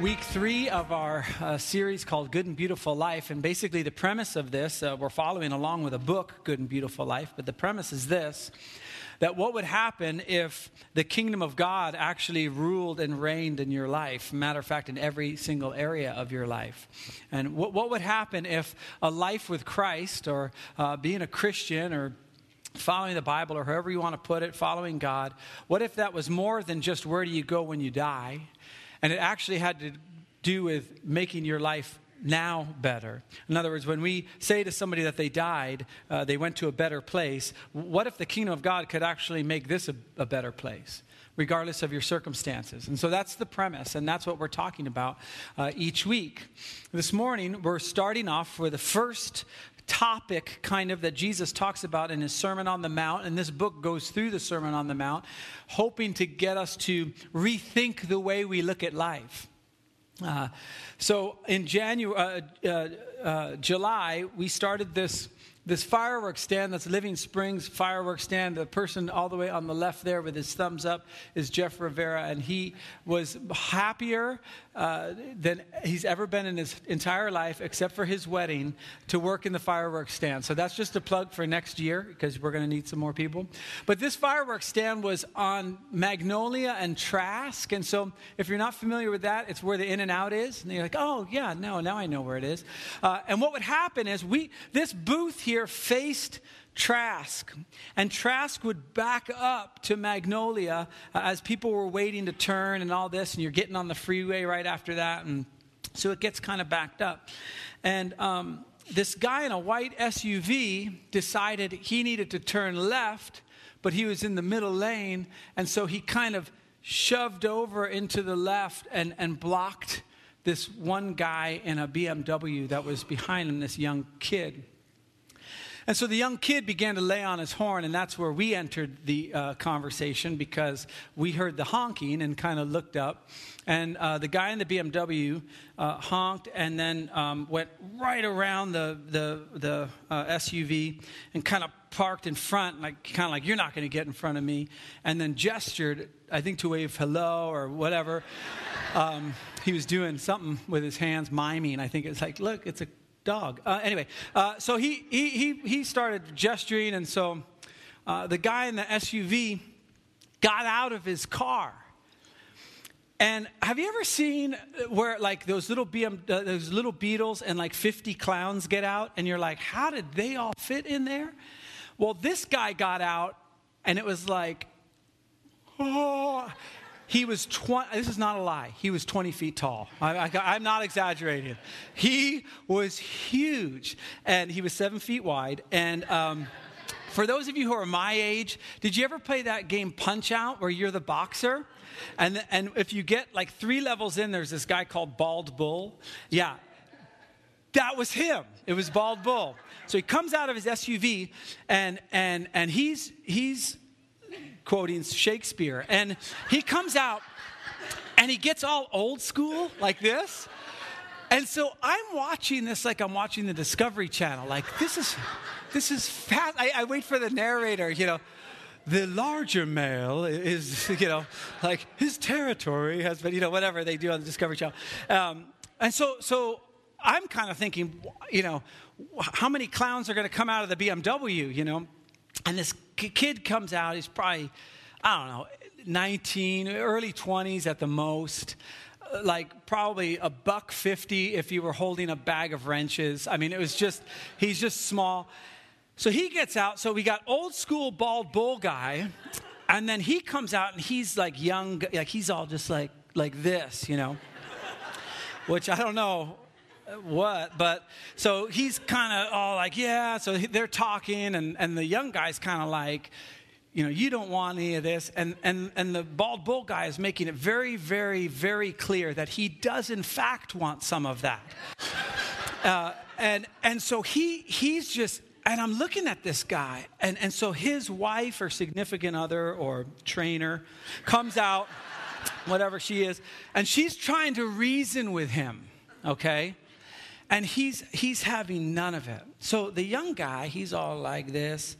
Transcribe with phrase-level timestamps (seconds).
[0.00, 3.30] week three of our uh, series called Good and Beautiful Life.
[3.30, 6.68] And basically, the premise of this, uh, we're following along with a book, Good and
[6.68, 8.52] Beautiful Life, but the premise is this
[9.18, 13.88] that what would happen if the kingdom of God actually ruled and reigned in your
[13.88, 14.32] life?
[14.32, 16.86] Matter of fact, in every single area of your life.
[17.32, 21.92] And what, what would happen if a life with Christ or uh, being a Christian
[21.92, 22.14] or
[22.74, 25.34] following the Bible or however you want to put it, following God,
[25.66, 28.42] what if that was more than just where do you go when you die?
[29.02, 29.92] And it actually had to
[30.42, 33.22] do with making your life now better.
[33.48, 36.68] In other words, when we say to somebody that they died, uh, they went to
[36.68, 40.26] a better place, what if the kingdom of God could actually make this a, a
[40.26, 41.02] better place?
[41.36, 42.88] Regardless of your circumstances.
[42.88, 45.18] And so that's the premise, and that's what we're talking about
[45.56, 46.48] uh, each week.
[46.90, 49.44] This morning, we're starting off with the first
[49.88, 53.26] topic kind of that Jesus talks about in his Sermon on the Mount.
[53.26, 55.24] And this book goes through the Sermon on the Mount,
[55.66, 59.48] hoping to get us to rethink the way we look at life.
[60.22, 60.48] Uh,
[60.98, 62.88] so in January, uh, uh,
[63.22, 65.28] uh, July, we started this
[65.68, 68.56] this fireworks stand that's Living Springs fireworks stand.
[68.56, 71.78] The person all the way on the left there with his thumbs up is Jeff
[71.78, 74.40] Rivera, and he was happier
[74.74, 78.74] uh, than he's ever been in his entire life, except for his wedding,
[79.08, 80.42] to work in the fireworks stand.
[80.42, 83.12] So that's just a plug for next year because we're going to need some more
[83.12, 83.46] people.
[83.84, 89.10] But this fireworks stand was on Magnolia and Trask, and so if you're not familiar
[89.10, 90.62] with that, it's where the In and Out is.
[90.62, 92.64] And you're like, oh yeah, no, now I know where it is.
[93.02, 96.40] Uh, and what would happen is we this booth here faced
[96.78, 97.52] Trask.
[97.96, 102.92] And Trask would back up to Magnolia uh, as people were waiting to turn and
[102.92, 105.24] all this, and you're getting on the freeway right after that.
[105.24, 105.44] And
[105.94, 107.28] so it gets kind of backed up.
[107.82, 113.42] And um, this guy in a white SUV decided he needed to turn left,
[113.82, 115.26] but he was in the middle lane.
[115.56, 120.02] And so he kind of shoved over into the left and, and blocked
[120.48, 124.64] this one guy in a BMW that was behind him, this young kid.
[125.86, 128.54] And so the young kid began to lay on his horn, and that's where we
[128.54, 130.86] entered the uh, conversation because
[131.16, 133.28] we heard the honking and kind of looked up.
[133.66, 135.42] And uh, the guy in the BMW
[135.76, 137.68] uh, honked and then um, went
[138.00, 141.02] right around the, the, the uh, SUV
[141.34, 144.06] and kind of parked in front, like kind of like, you're not going to get
[144.06, 144.68] in front of me.
[145.04, 148.24] And then gestured, I think, to wave hello or whatever.
[148.94, 149.34] Um,
[149.68, 151.78] he was doing something with his hands, miming.
[151.78, 152.86] I think it's like, look, it's a
[153.22, 153.60] dog.
[153.66, 157.42] Uh, anyway, uh, so he, he, he, he started gesturing, and so
[158.06, 159.60] uh, the guy in the SUV
[160.40, 161.74] got out of his car.
[163.20, 164.56] And have you ever seen
[164.88, 169.12] where like those little BM, uh, those little Beetles and like 50 clowns get out,
[169.18, 171.30] and you're like, how did they all fit in there?
[171.98, 173.36] Well, this guy got out,
[173.84, 174.66] and it was like,
[175.78, 176.50] oh,
[177.08, 179.88] he was 20, this is not a lie, he was 20 feet tall.
[180.00, 181.56] I, am not exaggerating.
[181.94, 183.96] He was huge,
[184.26, 185.64] and he was seven feet wide.
[185.72, 186.46] And um,
[187.08, 190.30] for those of you who are my age, did you ever play that game Punch
[190.30, 191.64] Out where you're the boxer?
[192.18, 195.98] And, and if you get like three levels in, there's this guy called Bald Bull.
[196.28, 196.56] Yeah,
[197.72, 198.44] that was him.
[198.66, 199.56] It was Bald Bull.
[199.86, 201.30] So he comes out of his SUV,
[201.70, 203.78] and, and, and he's, he's
[204.68, 205.86] quoting Shakespeare.
[205.88, 206.18] And
[206.50, 207.22] he comes out
[208.18, 210.46] and he gets all old school like this.
[211.30, 214.46] And so I'm watching this like I'm watching the Discovery Channel.
[214.46, 215.16] Like, this is,
[215.72, 216.54] this is fast.
[216.58, 218.18] I, I wait for the narrator, you know.
[218.86, 221.24] The larger male is, you know,
[221.62, 224.74] like his territory has been, you know, whatever they do on the Discovery Channel.
[225.08, 225.46] Um,
[225.80, 226.60] and so, so
[227.00, 228.62] I'm kind of thinking, you know,
[229.20, 231.86] how many clowns are going to come out of the BMW, you know?
[232.46, 234.50] And this kid comes out, he's probably,
[235.02, 235.46] I don't know,
[235.86, 238.56] 19, early 20s at the most
[239.12, 243.26] uh, like probably a buck 50 if you were holding a bag of wrenches.
[243.26, 244.02] I mean, it was just,
[244.36, 245.28] he's just small.
[245.96, 246.78] So he gets out.
[246.78, 249.08] So we got old school bald bull guy.
[249.68, 253.42] And then he comes out and he's like young, like he's all just like, like
[253.42, 254.16] this, you know,
[255.46, 256.36] which I don't know
[257.04, 257.84] what but
[258.16, 262.38] so he's kind of all like yeah so they're talking and, and the young guy's
[262.38, 263.10] kind of like
[263.78, 265.12] you know you don't want any of this.
[265.14, 269.28] And, and, and the bald bull guy is making it very very very clear that
[269.28, 271.40] he does in fact want some of that.
[272.64, 277.32] Uh, and, and so he, he's just and i'm looking at this guy and, and
[277.32, 280.64] so his wife or significant other or trainer
[281.04, 281.68] comes out
[282.46, 283.22] whatever she is
[283.54, 285.68] and she's trying to reason with him
[286.04, 286.56] okay
[287.30, 289.22] and he's he's having none of it.
[289.38, 291.76] So the young guy, he's all like this.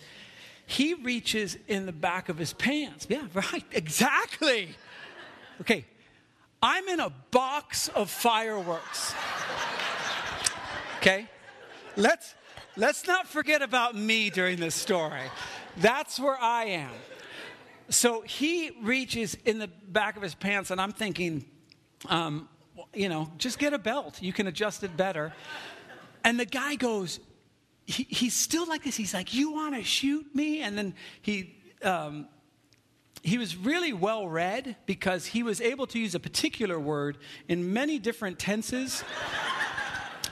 [0.66, 3.06] He reaches in the back of his pants.
[3.08, 4.76] Yeah, right, exactly.
[5.60, 5.84] Okay.
[6.62, 9.14] I'm in a box of fireworks.
[10.98, 11.28] Okay?
[11.96, 12.34] Let's
[12.76, 15.22] let's not forget about me during this story.
[15.76, 16.90] That's where I am.
[17.90, 21.44] So he reaches in the back of his pants, and I'm thinking,
[22.06, 22.48] um,
[22.94, 24.22] you know, just get a belt.
[24.22, 25.32] You can adjust it better.
[26.24, 27.20] And the guy goes,
[27.86, 28.96] he, he's still like this.
[28.96, 30.60] He's like, You want to shoot me?
[30.60, 32.28] And then he, um,
[33.22, 37.72] he was really well read because he was able to use a particular word in
[37.72, 39.04] many different tenses.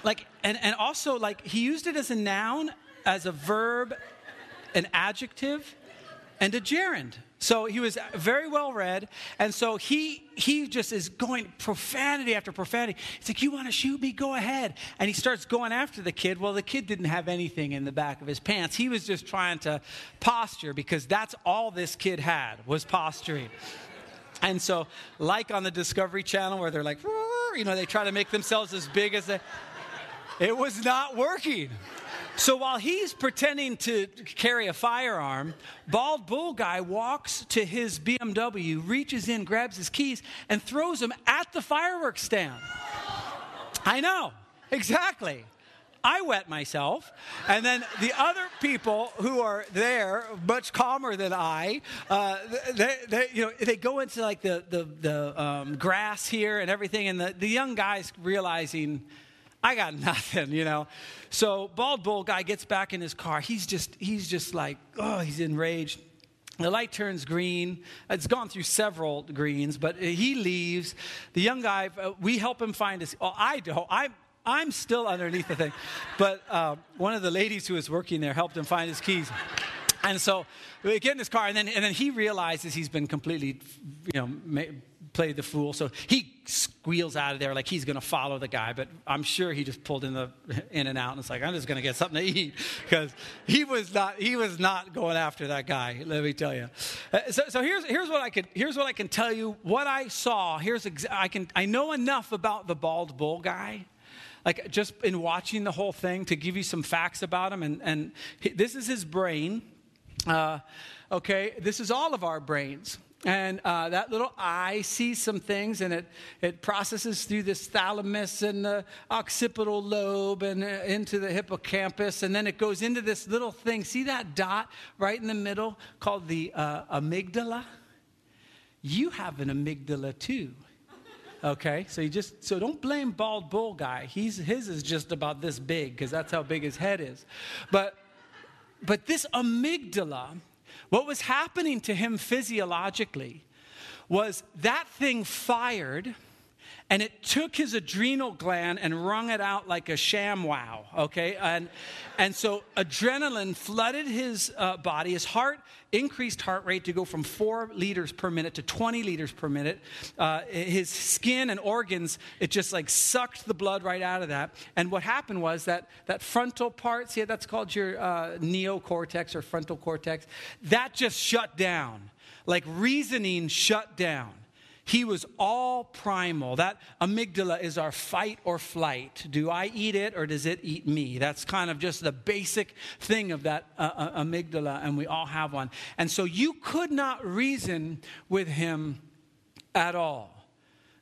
[0.04, 2.70] like, and, and also, like, he used it as a noun,
[3.04, 3.94] as a verb,
[4.74, 5.74] an adjective,
[6.40, 7.16] and a gerund.
[7.38, 12.50] So he was very well read, and so he he just is going profanity after
[12.50, 12.98] profanity.
[13.18, 14.12] He's like, "You want to shoot me?
[14.12, 16.40] Go ahead!" And he starts going after the kid.
[16.40, 18.74] Well, the kid didn't have anything in the back of his pants.
[18.74, 19.82] He was just trying to
[20.18, 23.50] posture because that's all this kid had was posturing.
[24.40, 24.86] And so,
[25.18, 26.98] like on the Discovery Channel, where they're like,
[27.54, 29.40] you know, they try to make themselves as big as they.
[30.40, 31.70] It was not working.
[32.36, 35.54] So while he's pretending to carry a firearm,
[35.88, 41.14] bald bull guy walks to his BMW, reaches in, grabs his keys, and throws them
[41.26, 42.60] at the fireworks stand.
[43.86, 44.32] I know,
[44.70, 45.44] exactly.
[46.04, 47.10] I wet myself.
[47.48, 52.38] And then the other people who are there, much calmer than I, uh,
[52.74, 56.70] they, they, you know, they go into like the, the, the um, grass here and
[56.70, 57.08] everything.
[57.08, 59.02] And the, the young guys realizing,
[59.66, 60.86] I got nothing, you know.
[61.30, 63.40] So bald bull guy gets back in his car.
[63.40, 66.00] He's just he's just like, oh, he's enraged.
[66.58, 67.82] The light turns green.
[68.08, 70.94] It's gone through several greens, but he leaves.
[71.34, 73.16] The young guy, uh, we help him find his.
[73.20, 73.86] Oh, I don't.
[73.90, 74.14] I'm
[74.46, 75.72] I'm still underneath the thing,
[76.18, 79.28] but uh, one of the ladies who was working there helped him find his keys.
[80.04, 80.46] And so
[80.84, 83.58] we get in his car, and then, and then he realizes he's been completely,
[84.14, 84.64] you know,
[85.12, 85.72] played the fool.
[85.72, 88.72] So he squeals out of there like he's going to follow the guy.
[88.72, 90.30] But I'm sure he just pulled in the
[90.70, 93.12] in and out, and it's like I'm just going to get something to eat because
[93.46, 96.02] he was not he was not going after that guy.
[96.04, 96.68] Let me tell you.
[97.12, 99.56] Uh, so, so here's here's what I could here's what I can tell you.
[99.62, 100.58] What I saw.
[100.58, 103.86] Here's I can I know enough about the bald bull guy
[104.44, 107.82] like just in watching the whole thing to give you some facts about him and,
[107.82, 108.12] and
[108.54, 109.60] this is his brain
[110.26, 110.58] uh,
[111.10, 112.98] okay, this is all of our brains.
[113.26, 116.06] And uh, that little eye sees some things and it,
[116.40, 122.22] it processes through this thalamus and the occipital lobe and uh, into the hippocampus.
[122.22, 123.82] And then it goes into this little thing.
[123.82, 127.64] See that dot right in the middle called the uh, amygdala?
[128.82, 130.52] You have an amygdala too.
[131.42, 134.06] Okay, so you just so don't blame bald bull guy.
[134.06, 137.26] He's his is just about this big because that's how big his head is.
[137.72, 137.94] But
[138.82, 140.38] but this amygdala,
[140.88, 143.44] what was happening to him physiologically
[144.08, 146.14] was that thing fired
[146.88, 151.34] and it took his adrenal gland and wrung it out like a ShamWow, okay?
[151.34, 151.68] And,
[152.16, 155.10] and so adrenaline flooded his uh, body.
[155.10, 155.58] His heart
[155.90, 159.80] increased heart rate to go from four liters per minute to 20 liters per minute.
[160.16, 164.54] Uh, his skin and organs, it just like sucked the blood right out of that.
[164.76, 169.42] And what happened was that that frontal part, see, that's called your uh, neocortex or
[169.42, 170.26] frontal cortex,
[170.62, 172.10] that just shut down.
[172.46, 174.32] Like reasoning shut down.
[174.86, 176.54] He was all primal.
[176.56, 179.26] That amygdala is our fight or flight.
[179.28, 181.18] Do I eat it or does it eat me?
[181.18, 185.26] That's kind of just the basic thing of that uh, uh, amygdala, and we all
[185.26, 185.72] have one.
[185.98, 189.00] And so you could not reason with him
[189.74, 190.32] at all.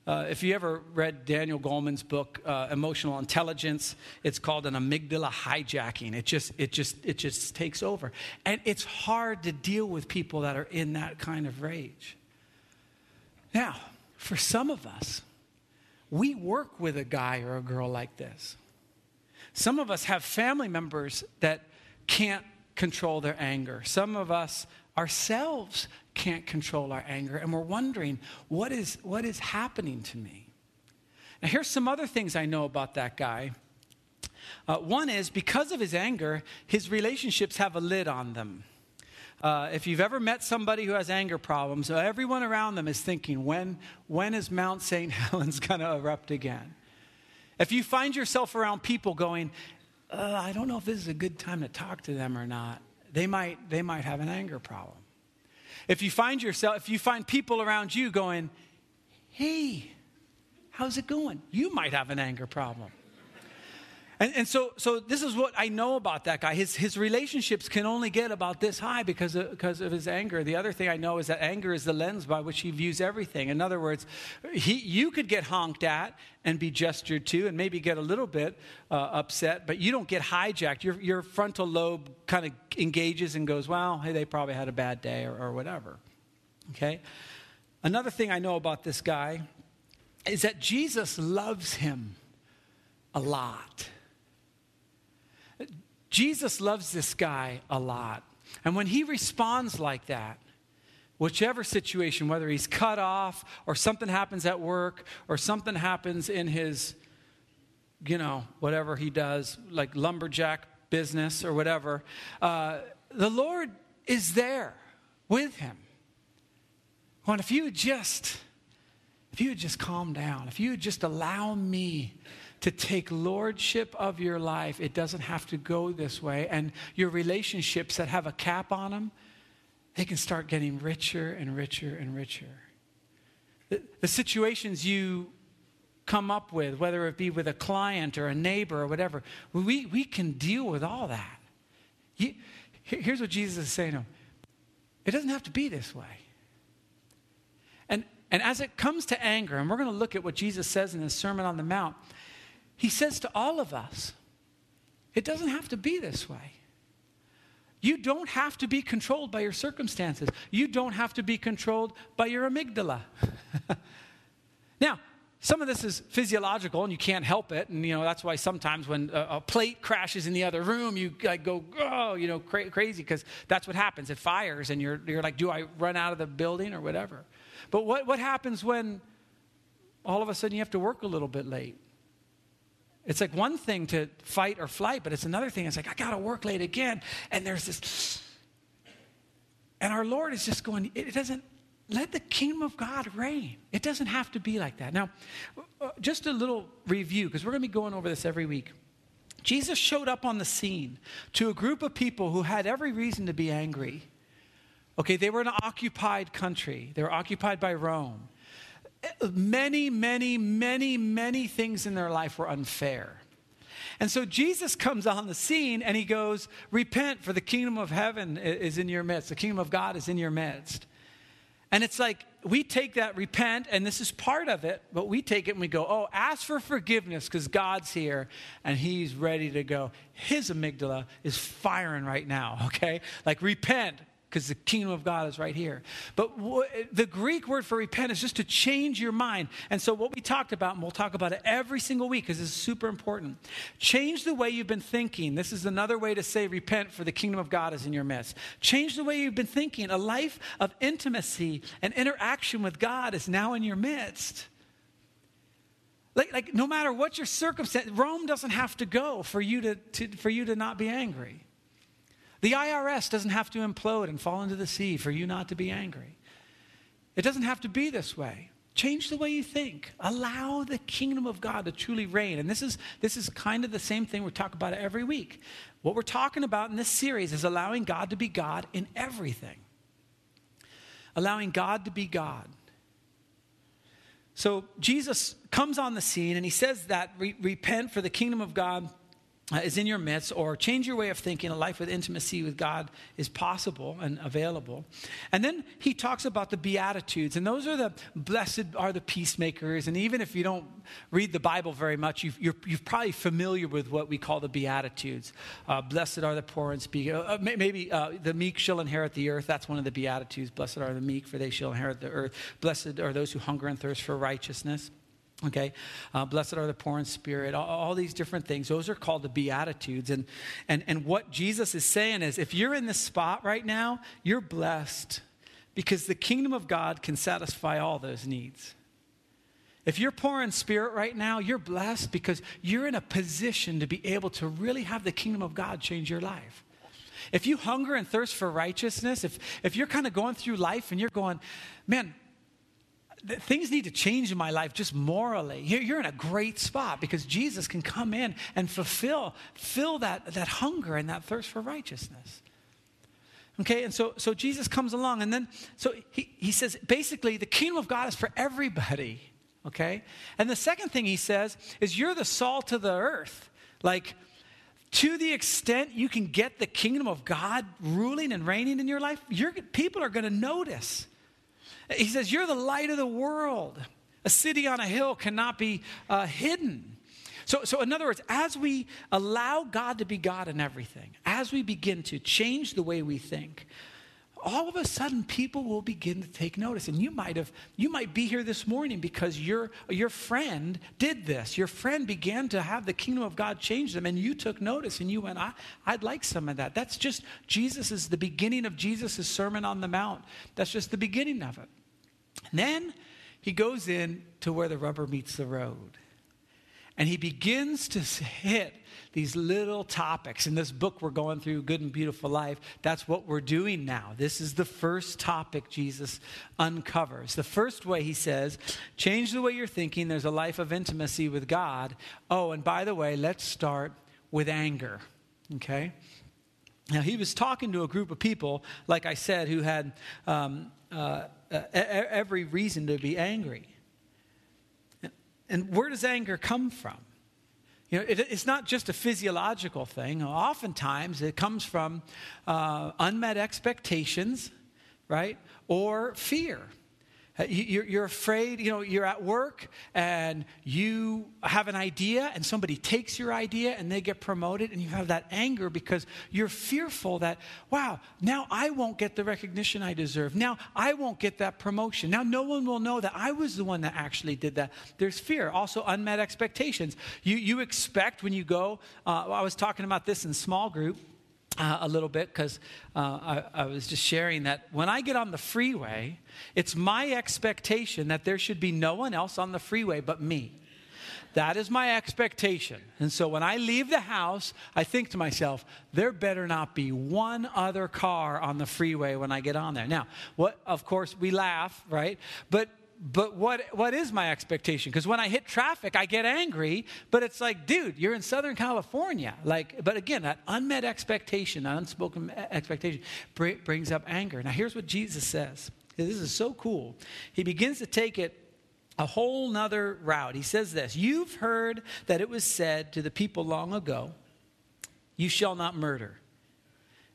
[0.07, 5.31] Uh, if you ever read Daniel Goleman's book, uh, Emotional Intelligence, it's called an amygdala
[5.31, 6.15] hijacking.
[6.15, 8.13] It just, it, just, it just takes over.
[8.47, 12.17] And it's hard to deal with people that are in that kind of rage.
[13.55, 13.77] Now,
[14.17, 15.23] for some of us,
[16.11, 18.57] we work with a guy or a girl like this.
[19.53, 21.63] Some of us have family members that
[22.09, 22.45] can't
[22.75, 23.83] control their anger.
[23.85, 24.67] Some of us
[24.99, 28.19] ourselves can't control our anger, and we're wondering,
[28.49, 30.49] what is, what is happening to me?
[31.43, 33.53] Now, here's some other things I know about that guy.
[34.67, 38.65] Uh, one is because of his anger, his relationships have a lid on them.
[39.43, 43.01] Uh, if you've ever met somebody who has anger problems, uh, everyone around them is
[43.01, 45.13] thinking, when, when is Mount St.
[45.13, 46.75] Helens going to erupt again?
[47.59, 49.51] If you find yourself around people going,
[50.11, 52.47] uh, I don't know if this is a good time to talk to them or
[52.47, 52.81] not,
[53.13, 54.97] they might, they might have an anger problem.
[55.89, 58.51] If you find yourself, if you find people around you going,
[59.31, 59.91] hey,
[60.71, 61.43] how's it going?
[61.51, 62.91] You might have an anger problem.
[64.25, 66.55] And, and so, so this is what I know about that guy.
[66.55, 70.43] His, his relationships can only get about this high because of, because of his anger.
[70.43, 73.03] The other thing I know is that anger is the lens by which he views
[73.03, 73.51] everything.
[73.51, 74.07] In other words,
[74.55, 78.27] he, you could get honked at and be gestured to and maybe get a little
[78.27, 78.59] bit
[78.91, 80.85] uh, upset, but you don't get hijacked.
[80.85, 84.73] Your, your frontal lobe kind of engages and goes, well, hey, they probably had a
[84.73, 85.99] bad day or, or whatever.
[86.71, 87.03] Okay?
[87.83, 89.43] Another thing I know about this guy
[90.25, 92.17] is that Jesus loves him
[93.15, 93.91] a lot.
[96.15, 98.23] Jesus loves this guy a lot.
[98.65, 100.39] And when he responds like that,
[101.19, 106.47] whichever situation, whether he's cut off or something happens at work or something happens in
[106.47, 106.95] his,
[108.07, 112.05] you know, whatever he does, like lumberjack business or whatever,
[112.41, 112.79] uh,
[113.11, 113.73] the Lord
[114.07, 114.77] is there
[115.29, 115.77] with him.
[117.27, 118.37] Well, if you would just,
[119.33, 122.15] if you would just calm down, if you would just allow me
[122.61, 126.49] to take lordship of your life, it doesn't have to go this way.
[126.49, 129.11] And your relationships that have a cap on them,
[129.95, 132.47] they can start getting richer and richer and richer.
[133.69, 135.29] The, the situations you
[136.07, 139.87] come up with, whether it be with a client or a neighbor or whatever, we,
[139.87, 141.41] we can deal with all that.
[142.17, 142.35] You,
[142.83, 144.07] here's what Jesus is saying to them
[145.05, 146.05] it doesn't have to be this way.
[147.89, 150.67] And, and as it comes to anger, and we're going to look at what Jesus
[150.67, 151.95] says in his Sermon on the Mount,
[152.77, 154.13] he says to all of us,
[155.15, 156.53] it doesn't have to be this way.
[157.81, 160.31] You don't have to be controlled by your circumstances.
[160.51, 163.01] You don't have to be controlled by your amygdala.
[164.81, 164.99] now,
[165.41, 167.69] some of this is physiological and you can't help it.
[167.69, 170.97] And, you know, that's why sometimes when a, a plate crashes in the other room,
[170.97, 174.09] you like, go, oh, you know, cra- crazy because that's what happens.
[174.09, 177.25] It fires and you're, you're like, do I run out of the building or whatever?
[177.71, 179.03] But what, what happens when
[180.07, 181.79] all of a sudden you have to work a little bit late?
[183.07, 185.67] It's like one thing to fight or flight, but it's another thing.
[185.67, 187.03] It's like, I got to work late again.
[187.31, 188.23] And there's this.
[189.81, 191.45] And our Lord is just going, it doesn't,
[191.91, 193.57] let the kingdom of God reign.
[193.71, 194.95] It doesn't have to be like that.
[194.95, 195.11] Now,
[195.81, 198.73] uh, just a little review, because we're going to be going over this every week.
[199.43, 200.99] Jesus showed up on the scene
[201.35, 204.03] to a group of people who had every reason to be angry.
[204.99, 208.29] Okay, they were an occupied country, they were occupied by Rome
[209.33, 213.21] many, many, many, many things in their life were unfair.
[214.01, 217.91] And so Jesus comes on the scene and he goes, Repent, for the kingdom of
[217.91, 219.29] heaven is in your midst.
[219.29, 220.87] The kingdom of God is in your midst.
[221.71, 225.23] And it's like we take that repent, and this is part of it, but we
[225.23, 228.29] take it and we go, Oh, ask for forgiveness because God's here
[228.63, 229.91] and he's ready to go.
[230.13, 233.01] His amygdala is firing right now, okay?
[233.27, 233.99] Like, repent,
[234.35, 235.81] because the kingdom of God is right here.
[236.17, 239.47] But w- the Greek word for repent is just to change your mind.
[239.71, 242.41] And so, what we talked about, and we'll talk about it every single week because
[242.41, 243.37] is super important.
[243.79, 245.37] Change the way you've been thinking.
[245.37, 248.03] This is another way to say repent, for the kingdom of God is in your
[248.03, 248.37] midst.
[248.61, 249.89] Change the way you've been thinking.
[249.91, 254.49] A life of intimacy and interaction with God is now in your midst.
[256.17, 259.75] Like, like no matter what your circumstance, Rome doesn't have to go for you to,
[259.77, 261.45] to, for you to not be angry.
[262.45, 265.55] The IRS doesn't have to implode and fall into the sea for you not to
[265.55, 266.15] be angry.
[267.17, 268.51] It doesn't have to be this way.
[268.75, 269.95] Change the way you think.
[269.99, 272.39] Allow the kingdom of God to truly reign.
[272.39, 275.41] And this is, this is kind of the same thing we talk about every week.
[275.81, 279.57] What we're talking about in this series is allowing God to be God in everything.
[281.17, 282.47] Allowing God to be God.
[284.35, 288.53] So Jesus comes on the scene and he says that repent for the kingdom of
[288.53, 288.91] God
[289.53, 291.51] is in your midst, or change your way of thinking.
[291.51, 294.87] A life with intimacy with God is possible and available.
[295.33, 299.87] And then he talks about the Beatitudes, and those are the blessed are the peacemakers.
[299.87, 300.65] And even if you don't
[301.11, 304.49] read the Bible very much, you are you're probably familiar with what we call the
[304.49, 305.35] Beatitudes.
[305.69, 307.15] Uh, blessed are the poor in spirit.
[307.15, 309.47] Uh, uh maybe uh, the meek shall inherit the earth.
[309.47, 310.51] That's one of the Beatitudes.
[310.51, 312.33] Blessed are the meek, for they shall inherit the earth.
[312.63, 314.91] Blessed are those who hunger and thirst for righteousness.
[315.45, 315.73] Okay,
[316.15, 318.69] uh, blessed are the poor in spirit, all, all, these different things.
[318.69, 320.09] Those are called the Beatitudes.
[320.09, 320.27] And,
[320.69, 324.41] and, and what Jesus is saying is if you're in this spot right now, you're
[324.41, 325.21] blessed
[325.75, 328.75] because the kingdom of God can satisfy all those needs.
[329.85, 333.87] If you're poor in spirit right now, you're blessed because you're in a position to
[333.87, 336.65] be able to really have the kingdom of God change your life.
[337.33, 340.91] If you hunger and thirst for righteousness, if, if you're kind of going through life
[340.91, 341.41] and you're going,
[341.87, 342.15] man,
[343.27, 345.61] things need to change in my life just morally.
[345.61, 350.49] You're in a great spot because Jesus can come in and fulfill, fill that, that
[350.49, 352.43] hunger and that thirst for righteousness.
[353.61, 357.47] Okay, and so, so Jesus comes along, and then so he, he says basically the
[357.47, 359.21] kingdom of God is for everybody.
[359.67, 360.03] Okay?
[360.39, 363.49] And the second thing he says is you're the salt of the earth.
[363.83, 364.15] Like,
[364.93, 369.01] to the extent you can get the kingdom of God ruling and reigning in your
[369.01, 369.21] life,
[369.73, 371.07] people are going to notice.
[371.93, 373.81] He says, You're the light of the world.
[374.25, 376.97] A city on a hill cannot be uh, hidden.
[377.45, 381.53] So, so, in other words, as we allow God to be God in everything, as
[381.53, 383.67] we begin to change the way we think,
[384.45, 386.87] all of a sudden people will begin to take notice.
[386.87, 391.25] And you might have you might be here this morning because your your friend did
[391.25, 391.57] this.
[391.57, 395.01] Your friend began to have the kingdom of god change them and you took notice
[395.01, 395.53] and you went I,
[395.87, 396.75] i'd like some of that.
[396.75, 400.23] That's just jesus is the beginning of jesus' sermon on the mount.
[400.55, 401.69] That's just the beginning of it.
[402.51, 402.95] And then
[403.41, 405.99] he goes in to where the rubber meets the road
[406.97, 408.75] and he begins to hit
[409.13, 410.47] these little topics.
[410.47, 414.13] In this book we're going through, Good and Beautiful Life, that's what we're doing now.
[414.17, 416.21] This is the first topic Jesus
[416.59, 417.35] uncovers.
[417.35, 418.59] The first way he says,
[418.97, 420.09] change the way you're thinking.
[420.09, 421.97] There's a life of intimacy with God.
[422.31, 423.93] Oh, and by the way, let's start
[424.31, 425.01] with anger.
[425.57, 425.93] Okay?
[426.91, 429.93] Now, he was talking to a group of people, like I said, who had
[430.27, 431.25] um, uh,
[431.73, 433.69] every reason to be angry.
[435.49, 436.97] And where does anger come from?
[437.91, 440.23] You know, it, it's not just a physiological thing.
[440.23, 442.03] Oftentimes, it comes from
[442.47, 444.51] uh, unmet expectations,
[445.09, 445.39] right?
[445.69, 446.61] Or fear.
[447.37, 452.77] Uh, you're afraid, you know, you're at work and you have an idea and somebody
[452.77, 457.19] takes your idea and they get promoted and you have that anger because you're fearful
[457.19, 457.39] that,
[457.71, 460.37] wow, now I won't get the recognition I deserve.
[460.37, 462.09] Now I won't get that promotion.
[462.09, 464.73] Now no one will know that I was the one that actually did that.
[464.99, 465.51] There's fear.
[465.51, 466.97] Also, unmet expectations.
[467.25, 470.99] You, you expect when you go, uh, I was talking about this in small group
[471.59, 472.59] uh, a little bit because
[472.97, 476.19] uh, I, I, was just sharing that when I get on the freeway,
[476.55, 480.53] it's my expectation that there should be no one else on the freeway but me.
[481.35, 482.81] That is my expectation.
[483.01, 486.93] And so when I leave the house, I think to myself, there better not be
[486.93, 489.87] one other car on the freeway when I get on there.
[489.87, 492.19] Now, what of course we laugh, right?
[492.51, 492.69] But
[493.07, 494.91] but what, what is my expectation?
[494.91, 498.57] Because when I hit traffic, I get angry, but it's like, dude, you're in Southern
[498.57, 499.35] California.
[499.45, 503.03] Like, but again, that unmet expectation, that unspoken expectation
[503.35, 504.43] brings up anger.
[504.43, 505.71] Now, here's what Jesus says.
[505.99, 506.97] This is so cool.
[507.35, 508.41] He begins to take it
[508.99, 510.35] a whole nother route.
[510.35, 514.13] He says this You've heard that it was said to the people long ago,
[515.17, 516.21] You shall not murder.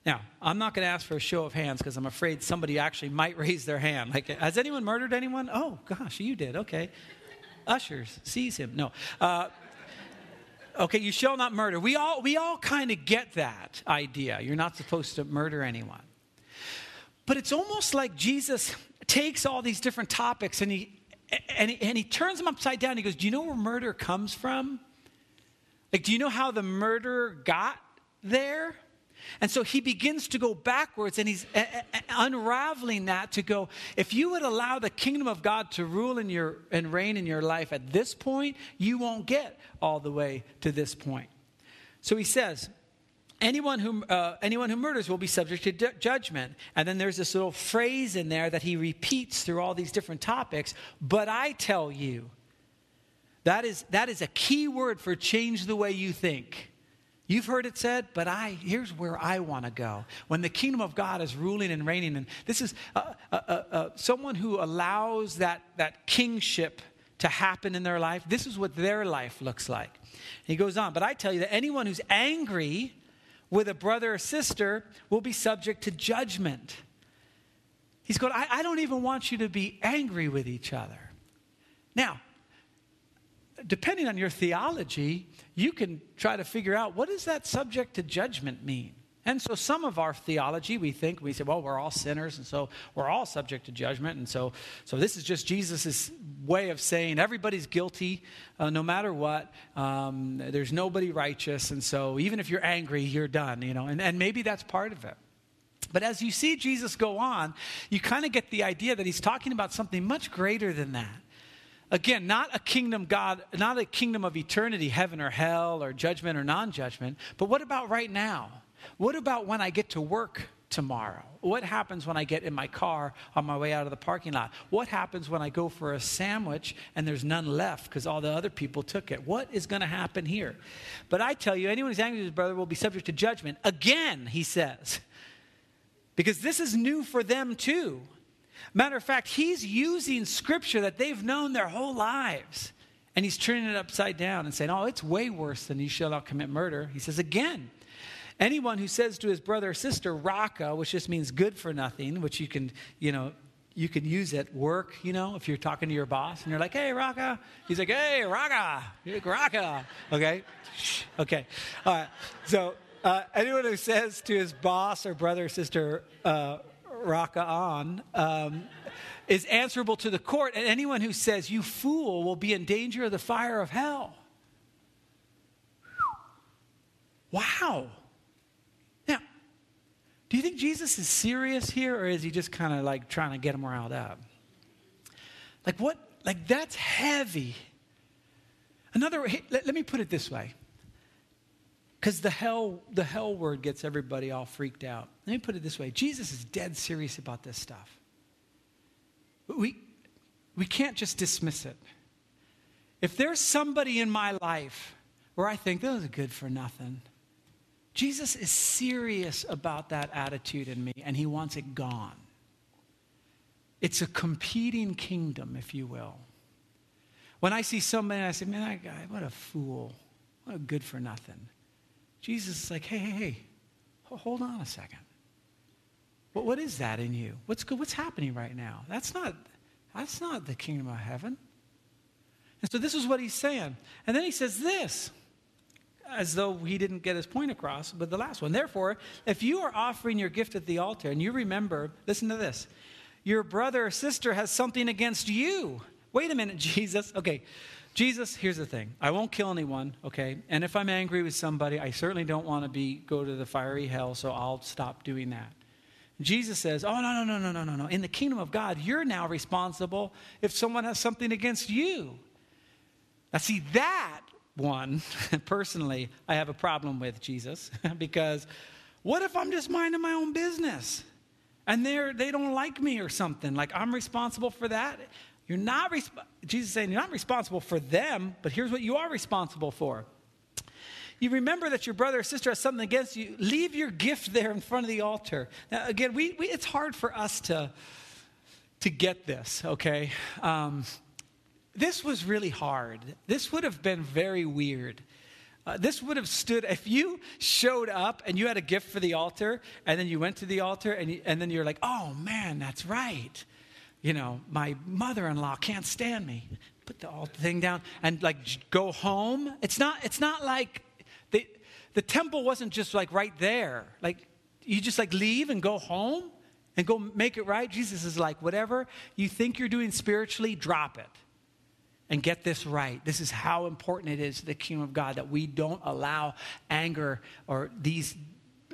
[0.05, 2.79] Now, I'm not going to ask for a show of hands because I'm afraid somebody
[2.79, 4.13] actually might raise their hand.
[4.13, 5.49] Like, has anyone murdered anyone?
[5.51, 6.55] Oh, gosh, you did.
[6.55, 6.89] Okay.
[7.67, 8.71] Ushers, seize him.
[8.75, 8.91] No.
[9.19, 9.49] Uh,
[10.79, 11.79] okay, you shall not murder.
[11.79, 14.39] We all, we all kind of get that idea.
[14.41, 16.01] You're not supposed to murder anyone.
[17.25, 20.99] But it's almost like Jesus takes all these different topics and he,
[21.55, 22.97] and he, and he turns them upside down.
[22.97, 24.79] He goes, Do you know where murder comes from?
[25.93, 27.77] Like, do you know how the murderer got
[28.23, 28.75] there?
[29.41, 31.45] And so he begins to go backwards and he's
[32.09, 36.29] unraveling that to go, if you would allow the kingdom of God to rule in
[36.29, 40.43] your, and reign in your life at this point, you won't get all the way
[40.61, 41.29] to this point.
[42.01, 42.69] So he says,
[43.41, 46.53] anyone who, uh, anyone who murders will be subject to d- judgment.
[46.75, 50.21] And then there's this little phrase in there that he repeats through all these different
[50.21, 50.73] topics.
[51.01, 52.29] But I tell you,
[53.43, 56.68] that is, that is a key word for change the way you think.
[57.29, 60.03] You've heard it said, but I here's where I want to go.
[60.29, 63.63] When the kingdom of God is ruling and reigning, and this is uh, uh, uh,
[63.71, 66.81] uh, someone who allows that, that kingship
[67.19, 69.91] to happen in their life, this is what their life looks like.
[70.43, 72.95] he goes on, but I tell you that anyone who's angry
[73.51, 76.77] with a brother or sister will be subject to judgment.
[78.01, 81.11] He's going, I, I don't even want you to be angry with each other.
[81.93, 82.21] Now,
[83.67, 88.03] depending on your theology, you can try to figure out what does that subject to
[88.03, 88.93] judgment mean?
[89.25, 92.47] And so some of our theology, we think, we say, well, we're all sinners, and
[92.47, 94.17] so we're all subject to judgment.
[94.17, 94.53] And so,
[94.85, 96.09] so this is just Jesus'
[96.45, 98.23] way of saying everybody's guilty
[98.59, 99.53] uh, no matter what.
[99.75, 101.69] Um, there's nobody righteous.
[101.69, 103.87] And so even if you're angry, you're done, you know.
[103.87, 105.15] And, and maybe that's part of it.
[105.91, 107.53] But as you see Jesus go on,
[107.89, 111.21] you kind of get the idea that he's talking about something much greater than that.
[111.91, 116.37] Again, not a kingdom God, not a kingdom of eternity, heaven or hell or judgment
[116.37, 118.49] or non judgment, but what about right now?
[118.97, 121.23] What about when I get to work tomorrow?
[121.41, 124.33] What happens when I get in my car on my way out of the parking
[124.33, 124.51] lot?
[124.69, 128.29] What happens when I go for a sandwich and there's none left because all the
[128.29, 129.25] other people took it?
[129.25, 130.55] What is going to happen here?
[131.09, 133.57] But I tell you, anyone who's angry with his brother will be subject to judgment.
[133.63, 134.99] Again, he says,
[136.15, 138.01] because this is new for them too.
[138.73, 142.71] Matter of fact, he's using scripture that they've known their whole lives.
[143.15, 146.11] And he's turning it upside down and saying, Oh, it's way worse than you shall
[146.11, 146.89] not commit murder.
[146.93, 147.71] He says, Again,
[148.39, 152.21] anyone who says to his brother or sister, Raca, which just means good for nothing,
[152.21, 153.33] which you can, you know,
[153.75, 156.59] you can use at work, you know, if you're talking to your boss and you're
[156.59, 157.39] like, hey, Raca.
[157.67, 159.85] He's like, hey, Raca, You're like, Raca.
[160.11, 160.43] Okay?
[161.19, 161.45] Okay.
[161.85, 162.07] All right.
[162.45, 166.59] So uh, anyone who says to his boss or brother or sister, uh,
[167.05, 168.63] Raca on, um,
[169.27, 170.53] is answerable to the court.
[170.55, 174.15] And anyone who says, you fool, will be in danger of the fire of hell.
[177.31, 177.87] Wow.
[179.07, 179.19] Now,
[180.29, 183.31] do you think Jesus is serious here, or is he just kind of like trying
[183.31, 184.19] to get him riled up?
[185.65, 185.97] Like, what?
[186.25, 187.55] Like, that's heavy.
[188.93, 190.53] Another, let, let me put it this way.
[191.99, 195.09] Because the hell, the hell word gets everybody all freaked out.
[195.27, 197.97] Let me put it this way Jesus is dead serious about this stuff.
[199.47, 199.77] We,
[200.55, 201.75] we can't just dismiss it.
[203.01, 204.95] If there's somebody in my life
[205.35, 207.01] where I think those are good for nothing,
[207.93, 212.15] Jesus is serious about that attitude in me, and he wants it gone.
[213.81, 216.17] It's a competing kingdom, if you will.
[217.39, 219.93] When I see somebody, I say, man, that guy, what a fool.
[220.43, 221.47] What a good for nothing.
[222.21, 223.37] Jesus is like, hey, hey, hey,
[224.03, 224.99] hold on a second.
[226.33, 227.33] What, what is that in you?
[227.45, 227.79] What's, good?
[227.79, 228.83] what's happening right now?
[228.87, 229.35] That's not,
[229.95, 231.37] that's not the kingdom of heaven.
[232.61, 233.77] And so this is what he's saying.
[234.05, 235.11] And then he says this
[236.09, 238.51] as though he didn't get his point across but the last one.
[238.51, 242.37] Therefore, if you are offering your gift at the altar and you remember, listen to
[242.37, 242.67] this,
[243.23, 245.81] your brother or sister has something against you.
[246.11, 247.13] Wait a minute, Jesus.
[247.15, 247.43] Okay,
[247.93, 248.93] Jesus, here's the thing.
[249.01, 250.37] I won't kill anyone, okay?
[250.49, 253.45] And if I'm angry with somebody, I certainly don't want to be go to the
[253.45, 255.51] fiery hell, so I'll stop doing that.
[256.21, 257.87] Jesus says, "Oh no, no, no, no, no, no, no.
[257.87, 262.19] In the kingdom of God, you're now responsible if someone has something against you."
[263.31, 264.21] Now see that
[264.55, 265.01] one,
[265.45, 268.47] personally, I have a problem with Jesus because
[269.03, 271.03] what if I'm just minding my own business
[271.67, 273.55] and they're, they don't like me or something?
[273.55, 274.99] Like I'm responsible for that?
[275.49, 276.11] You're not, resp-
[276.45, 280.05] Jesus saying you're not responsible for them, but here's what you are responsible for.
[281.19, 284.51] You remember that your brother or sister has something against you, leave your gift there
[284.51, 285.49] in front of the altar.
[285.71, 287.71] Now, again, we, we it's hard for us to,
[288.81, 290.11] to get this, okay?
[290.43, 290.85] Um,
[291.75, 292.99] this was really hard.
[293.25, 295.01] This would have been very weird.
[295.65, 298.99] Uh, this would have stood, if you showed up and you had a gift for
[298.99, 301.79] the altar, and then you went to the altar, and, you, and then you're like,
[301.81, 303.43] oh man, that's right.
[304.01, 306.49] You know, my mother in law can't stand me.
[306.85, 308.37] Put the altar thing down and like
[308.69, 309.53] go home.
[309.61, 310.81] It's not, it's not like
[311.31, 311.45] the,
[311.93, 313.85] the temple wasn't just like right there.
[314.01, 314.25] Like
[314.63, 316.31] you just like leave and go home
[316.77, 317.69] and go make it right.
[317.69, 321.09] Jesus is like, whatever you think you're doing spiritually, drop it
[322.09, 323.03] and get this right.
[323.05, 326.33] This is how important it is to the kingdom of God that we don't allow
[326.69, 328.15] anger or these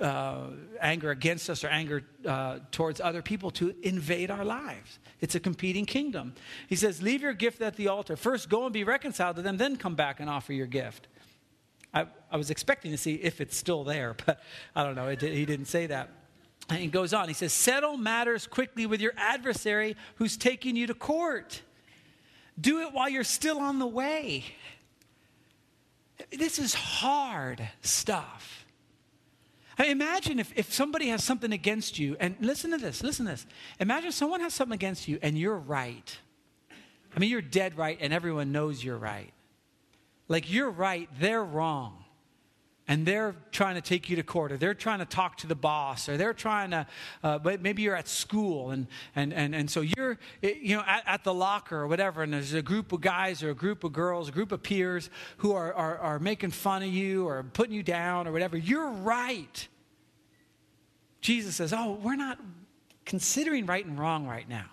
[0.02, 0.48] uh,
[0.82, 5.00] anger against us or anger uh, towards other people to invade our lives.
[5.22, 6.34] It's a competing kingdom.
[6.68, 8.16] He says, Leave your gift at the altar.
[8.16, 11.08] First, go and be reconciled to them, then come back and offer your gift.
[11.94, 14.42] I, I was expecting to see if it's still there, but
[14.76, 15.08] I don't know.
[15.08, 16.10] It, he didn't say that.
[16.68, 17.28] And he goes on.
[17.28, 21.62] He says, Settle matters quickly with your adversary who's taking you to court.
[22.60, 24.46] Do it while you're still on the way.
[26.32, 28.65] This is hard stuff.
[29.84, 33.46] Imagine if, if somebody has something against you, and listen to this, listen to this.
[33.80, 36.18] Imagine someone has something against you and you're right.
[37.16, 39.34] I mean, you're dead right and everyone knows you're right.
[40.28, 42.05] Like you're right, they're wrong
[42.88, 45.56] and they're trying to take you to court or they're trying to talk to the
[45.56, 46.86] boss or they're trying to
[47.24, 51.04] uh, but maybe you're at school and, and, and, and so you're you know at,
[51.06, 53.92] at, the locker or whatever and there's a group of guys or a group of
[53.92, 57.74] girls a group of peers who are, are, are making fun of you or putting
[57.74, 58.58] you down or whatever.
[58.58, 59.68] You're right.
[61.22, 62.40] Jesus says oh we're not
[63.06, 64.66] considering right and wrong right now.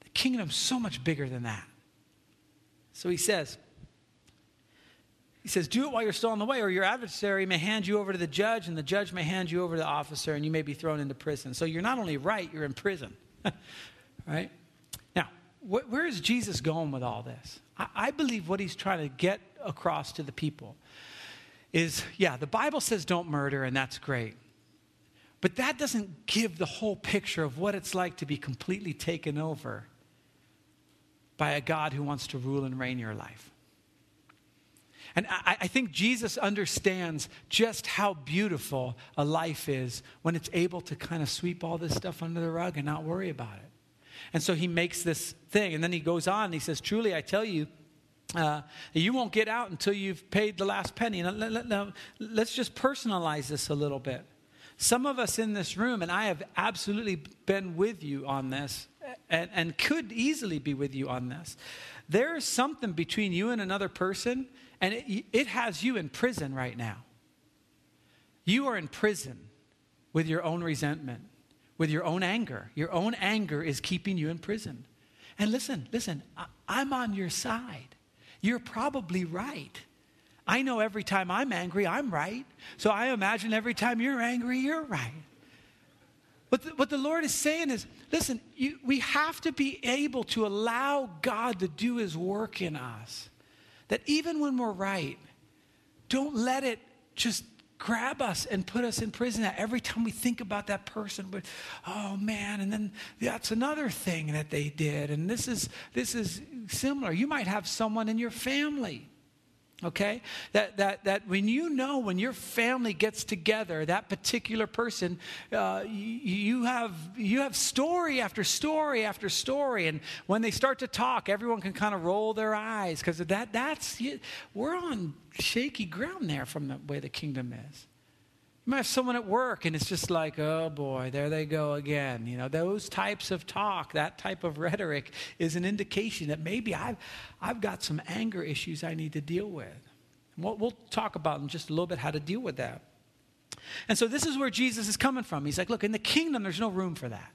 [0.00, 1.64] The kingdom's so much bigger than that.
[2.92, 3.58] So he says
[5.46, 7.86] he says, Do it while you're still on the way, or your adversary may hand
[7.86, 10.34] you over to the judge, and the judge may hand you over to the officer,
[10.34, 11.54] and you may be thrown into prison.
[11.54, 13.16] So you're not only right, you're in prison.
[14.26, 14.50] right?
[15.14, 15.28] Now,
[15.60, 17.60] wh- where is Jesus going with all this?
[17.78, 20.74] I-, I believe what he's trying to get across to the people
[21.72, 24.34] is yeah, the Bible says don't murder, and that's great.
[25.40, 29.38] But that doesn't give the whole picture of what it's like to be completely taken
[29.38, 29.84] over
[31.36, 33.52] by a God who wants to rule and reign your life.
[35.16, 40.82] And I, I, think Jesus understands just how beautiful a life is when it's able
[40.82, 43.70] to kind of sweep all this stuff under the rug and not worry about it.
[44.34, 45.74] And so he makes this thing.
[45.74, 47.66] And then he goes on and he says, Truly, I tell you,
[48.34, 48.60] Uh,
[48.92, 51.22] you won't get out until you've paid the last penny.
[51.22, 54.26] Now, let, let, let's just personalize this a little bit.
[54.78, 58.88] Some of us in this room, and I have absolutely been with you on this,
[59.30, 61.56] and, and could easily be with you on this.
[62.08, 64.48] There is something between you and another person,
[64.80, 67.04] and it, it has you in prison right now.
[68.44, 69.38] You are in prison
[70.12, 71.22] with your own resentment,
[71.78, 72.70] with your own anger.
[72.74, 74.86] Your own anger is keeping you in prison.
[75.38, 77.96] And listen, listen, I, I'm on your side.
[78.40, 79.80] You're probably right.
[80.46, 82.46] I know every time I'm angry, I'm right.
[82.76, 85.12] So I imagine every time you're angry, you're right.
[86.48, 90.24] What the, what the Lord is saying is listen, you, we have to be able
[90.24, 93.28] to allow God to do his work in us.
[93.88, 95.18] That even when we're right,
[96.08, 96.78] don't let it
[97.14, 97.44] just
[97.78, 99.42] grab us and put us in prison.
[99.42, 101.44] That every time we think about that person, but
[101.86, 106.40] oh man, and then that's another thing that they did, and this is this is
[106.68, 107.12] similar.
[107.12, 109.08] You might have someone in your family
[109.84, 110.22] okay?
[110.52, 115.18] That, that, that when you know when your family gets together that particular person
[115.52, 119.86] uh, you, you, have, you have story after story after story.
[119.86, 123.52] And when they start to talk everyone can kind of roll their eyes because that,
[123.52, 124.00] that's
[124.54, 127.86] we're on shaky ground there from the way the kingdom is
[128.66, 132.26] might have someone at work and it's just like, oh boy, there they go again.
[132.26, 136.74] You know, those types of talk, that type of rhetoric is an indication that maybe
[136.74, 136.96] I've,
[137.40, 139.68] I've got some anger issues I need to deal with.
[140.36, 142.82] We'll, we'll talk about in just a little bit how to deal with that.
[143.88, 145.44] And so this is where Jesus is coming from.
[145.44, 147.32] He's like, look, in the kingdom, there's no room for that.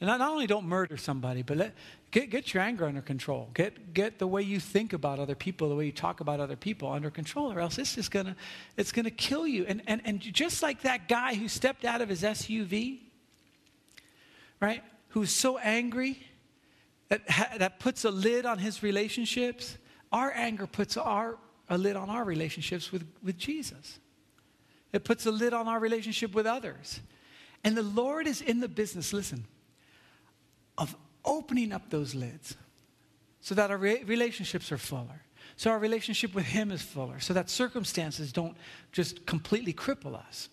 [0.00, 1.74] And not, only don't murder somebody, but let,
[2.10, 3.50] get, get your anger under control.
[3.52, 6.56] Get, get the way you think about other people, the way you talk about other
[6.56, 8.34] people under control, or else it's just gonna,
[8.78, 9.66] it's gonna kill you.
[9.68, 13.00] And, and, and just like that guy who stepped out of his SUV,
[14.58, 16.18] right, who's so angry
[17.10, 17.26] that,
[17.58, 19.76] that puts a lid on his relationships,
[20.12, 21.36] our anger puts our,
[21.68, 23.98] a lid on our relationships with, with Jesus.
[24.94, 27.00] It puts a lid on our relationship with others.
[27.62, 29.44] And the Lord is in the business, listen,
[30.80, 32.56] of opening up those lids
[33.40, 35.22] so that our re- relationships are fuller.
[35.56, 37.20] So our relationship with Him is fuller.
[37.20, 38.56] So that circumstances don't
[38.90, 40.48] just completely cripple us.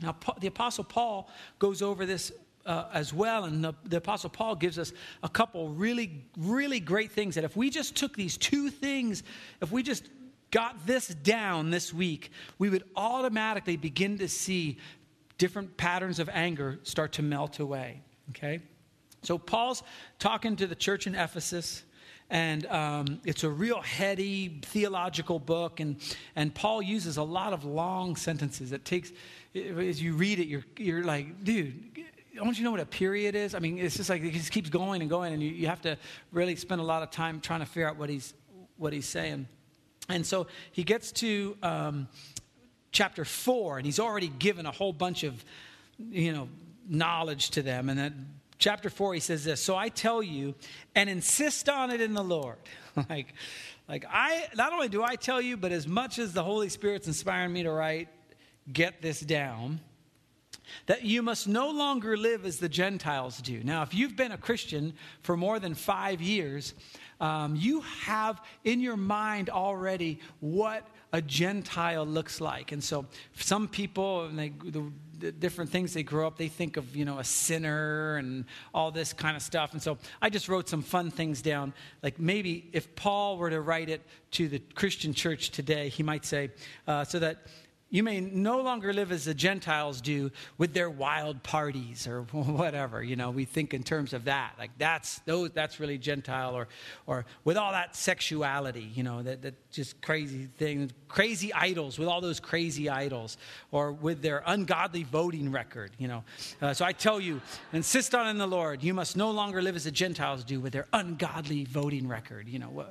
[0.00, 2.32] Now, the Apostle Paul goes over this
[2.66, 4.92] uh, as well, and the, the Apostle Paul gives us
[5.22, 9.22] a couple really, really great things that if we just took these two things,
[9.60, 10.08] if we just
[10.50, 14.78] got this down this week, we would automatically begin to see
[15.36, 18.00] different patterns of anger start to melt away.
[18.30, 18.60] Okay?
[19.24, 19.82] So Paul's
[20.18, 21.82] talking to the church in Ephesus,
[22.30, 25.96] and um, it's a real heady theological book, and,
[26.36, 28.72] and Paul uses a lot of long sentences.
[28.72, 29.12] It takes,
[29.54, 32.02] as you read it, you're, you're like, dude,
[32.34, 33.54] don't you know what a period is?
[33.54, 35.82] I mean, it's just like it just keeps going and going, and you, you have
[35.82, 35.96] to
[36.32, 38.34] really spend a lot of time trying to figure out what he's,
[38.76, 39.46] what he's saying.
[40.08, 42.08] And so he gets to um,
[42.90, 45.44] chapter four, and he's already given a whole bunch of,
[45.98, 46.48] you know,
[46.86, 48.28] knowledge to them, and then
[48.58, 50.54] chapter 4 he says this so i tell you
[50.94, 52.56] and insist on it in the lord
[53.08, 53.34] like
[53.88, 57.06] like i not only do i tell you but as much as the holy spirit's
[57.06, 58.08] inspiring me to write
[58.72, 59.80] get this down
[60.86, 64.38] that you must no longer live as the gentiles do now if you've been a
[64.38, 66.74] christian for more than five years
[67.20, 72.72] um, you have in your mind already what a Gentile looks like.
[72.72, 74.90] And so some people, they, the,
[75.32, 79.12] different things they grow up, they think of, you know, a sinner and all this
[79.12, 79.72] kind of stuff.
[79.72, 81.72] And so I just wrote some fun things down.
[82.02, 86.24] Like maybe if Paul were to write it to the Christian church today, he might
[86.24, 86.50] say,
[86.86, 87.38] uh, so that
[87.94, 93.04] you may no longer live as the Gentiles do with their wild parties or whatever.
[93.04, 94.54] You know, we think in terms of that.
[94.58, 96.66] Like that's those that's really Gentile or
[97.06, 102.08] or with all that sexuality, you know, that, that just crazy things, crazy idols, with
[102.08, 103.36] all those crazy idols,
[103.70, 106.24] or with their ungodly voting record, you know.
[106.60, 107.40] Uh, so I tell you,
[107.72, 110.72] insist on in the Lord, you must no longer live as the Gentiles do with
[110.72, 112.86] their ungodly voting record, you know,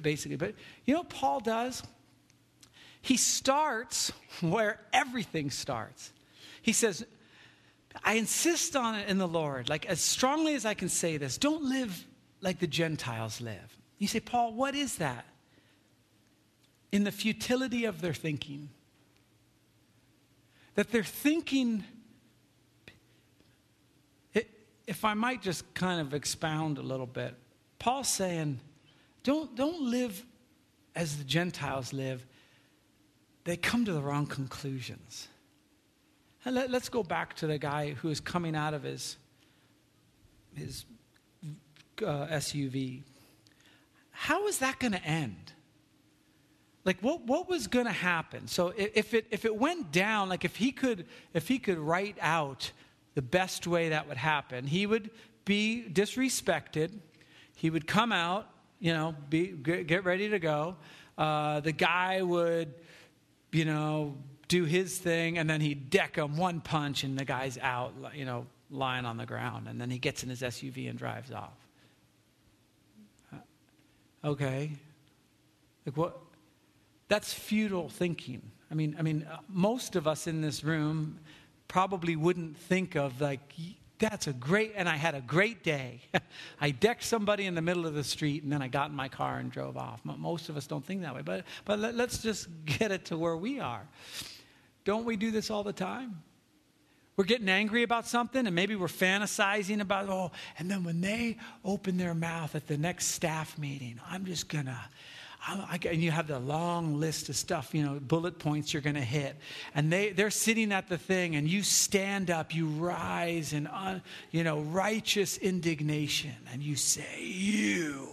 [0.00, 0.36] basically.
[0.36, 1.82] But you know what Paul does?
[3.00, 6.12] He starts where everything starts.
[6.62, 7.06] He says,
[8.04, 11.38] I insist on it in the Lord, like as strongly as I can say this.
[11.38, 12.06] Don't live
[12.40, 13.76] like the Gentiles live.
[13.98, 15.24] You say, Paul, what is that?
[16.92, 18.68] In the futility of their thinking.
[20.74, 21.84] That they're thinking,
[24.86, 27.34] if I might just kind of expound a little bit,
[27.78, 28.58] Paul's saying,
[29.22, 30.24] don't, don't live
[30.94, 32.24] as the Gentiles live
[33.48, 35.26] they come to the wrong conclusions.
[36.44, 39.16] And let, us go back to the guy who is coming out of his,
[40.54, 40.84] his
[42.02, 43.02] uh, SUV.
[44.10, 45.52] how is that going to end?
[46.84, 48.48] Like what, what was going to happen?
[48.48, 52.18] So if it, if it went down, like if he could, if he could write
[52.20, 52.70] out
[53.14, 55.10] the best way that would happen, he would
[55.46, 56.92] be disrespected.
[57.56, 60.76] He would come out, you know, be, get ready to go.
[61.16, 62.74] Uh, the guy would,
[63.52, 64.16] you know,
[64.48, 68.24] do his thing, and then he'd deck him one punch, and the guy's out, you
[68.24, 69.68] know, lying on the ground.
[69.68, 71.56] And then he gets in his SUV and drives off.
[73.32, 73.36] Uh,
[74.28, 74.72] okay.
[75.86, 76.18] Like what?
[77.08, 78.42] That's futile thinking.
[78.70, 81.20] I mean, I mean, uh, most of us in this room
[81.68, 83.54] probably wouldn't think of like
[83.98, 86.02] that's a great, and I had a great day.
[86.60, 89.08] I decked somebody in the middle of the street and then I got in my
[89.08, 90.00] car and drove off.
[90.04, 93.18] Most of us don't think that way, but, but let, let's just get it to
[93.18, 93.86] where we are.
[94.84, 96.22] Don't we do this all the time?
[97.16, 101.00] We're getting angry about something and maybe we're fantasizing about, it, oh, and then when
[101.00, 104.78] they open their mouth at the next staff meeting, I'm just gonna,
[105.46, 108.96] I, and you have the long list of stuff, you know, bullet points you're going
[108.96, 109.36] to hit.
[109.74, 114.00] And they, they're sitting at the thing, and you stand up, you rise in, uh,
[114.30, 118.08] you know, righteous indignation, and you say, You.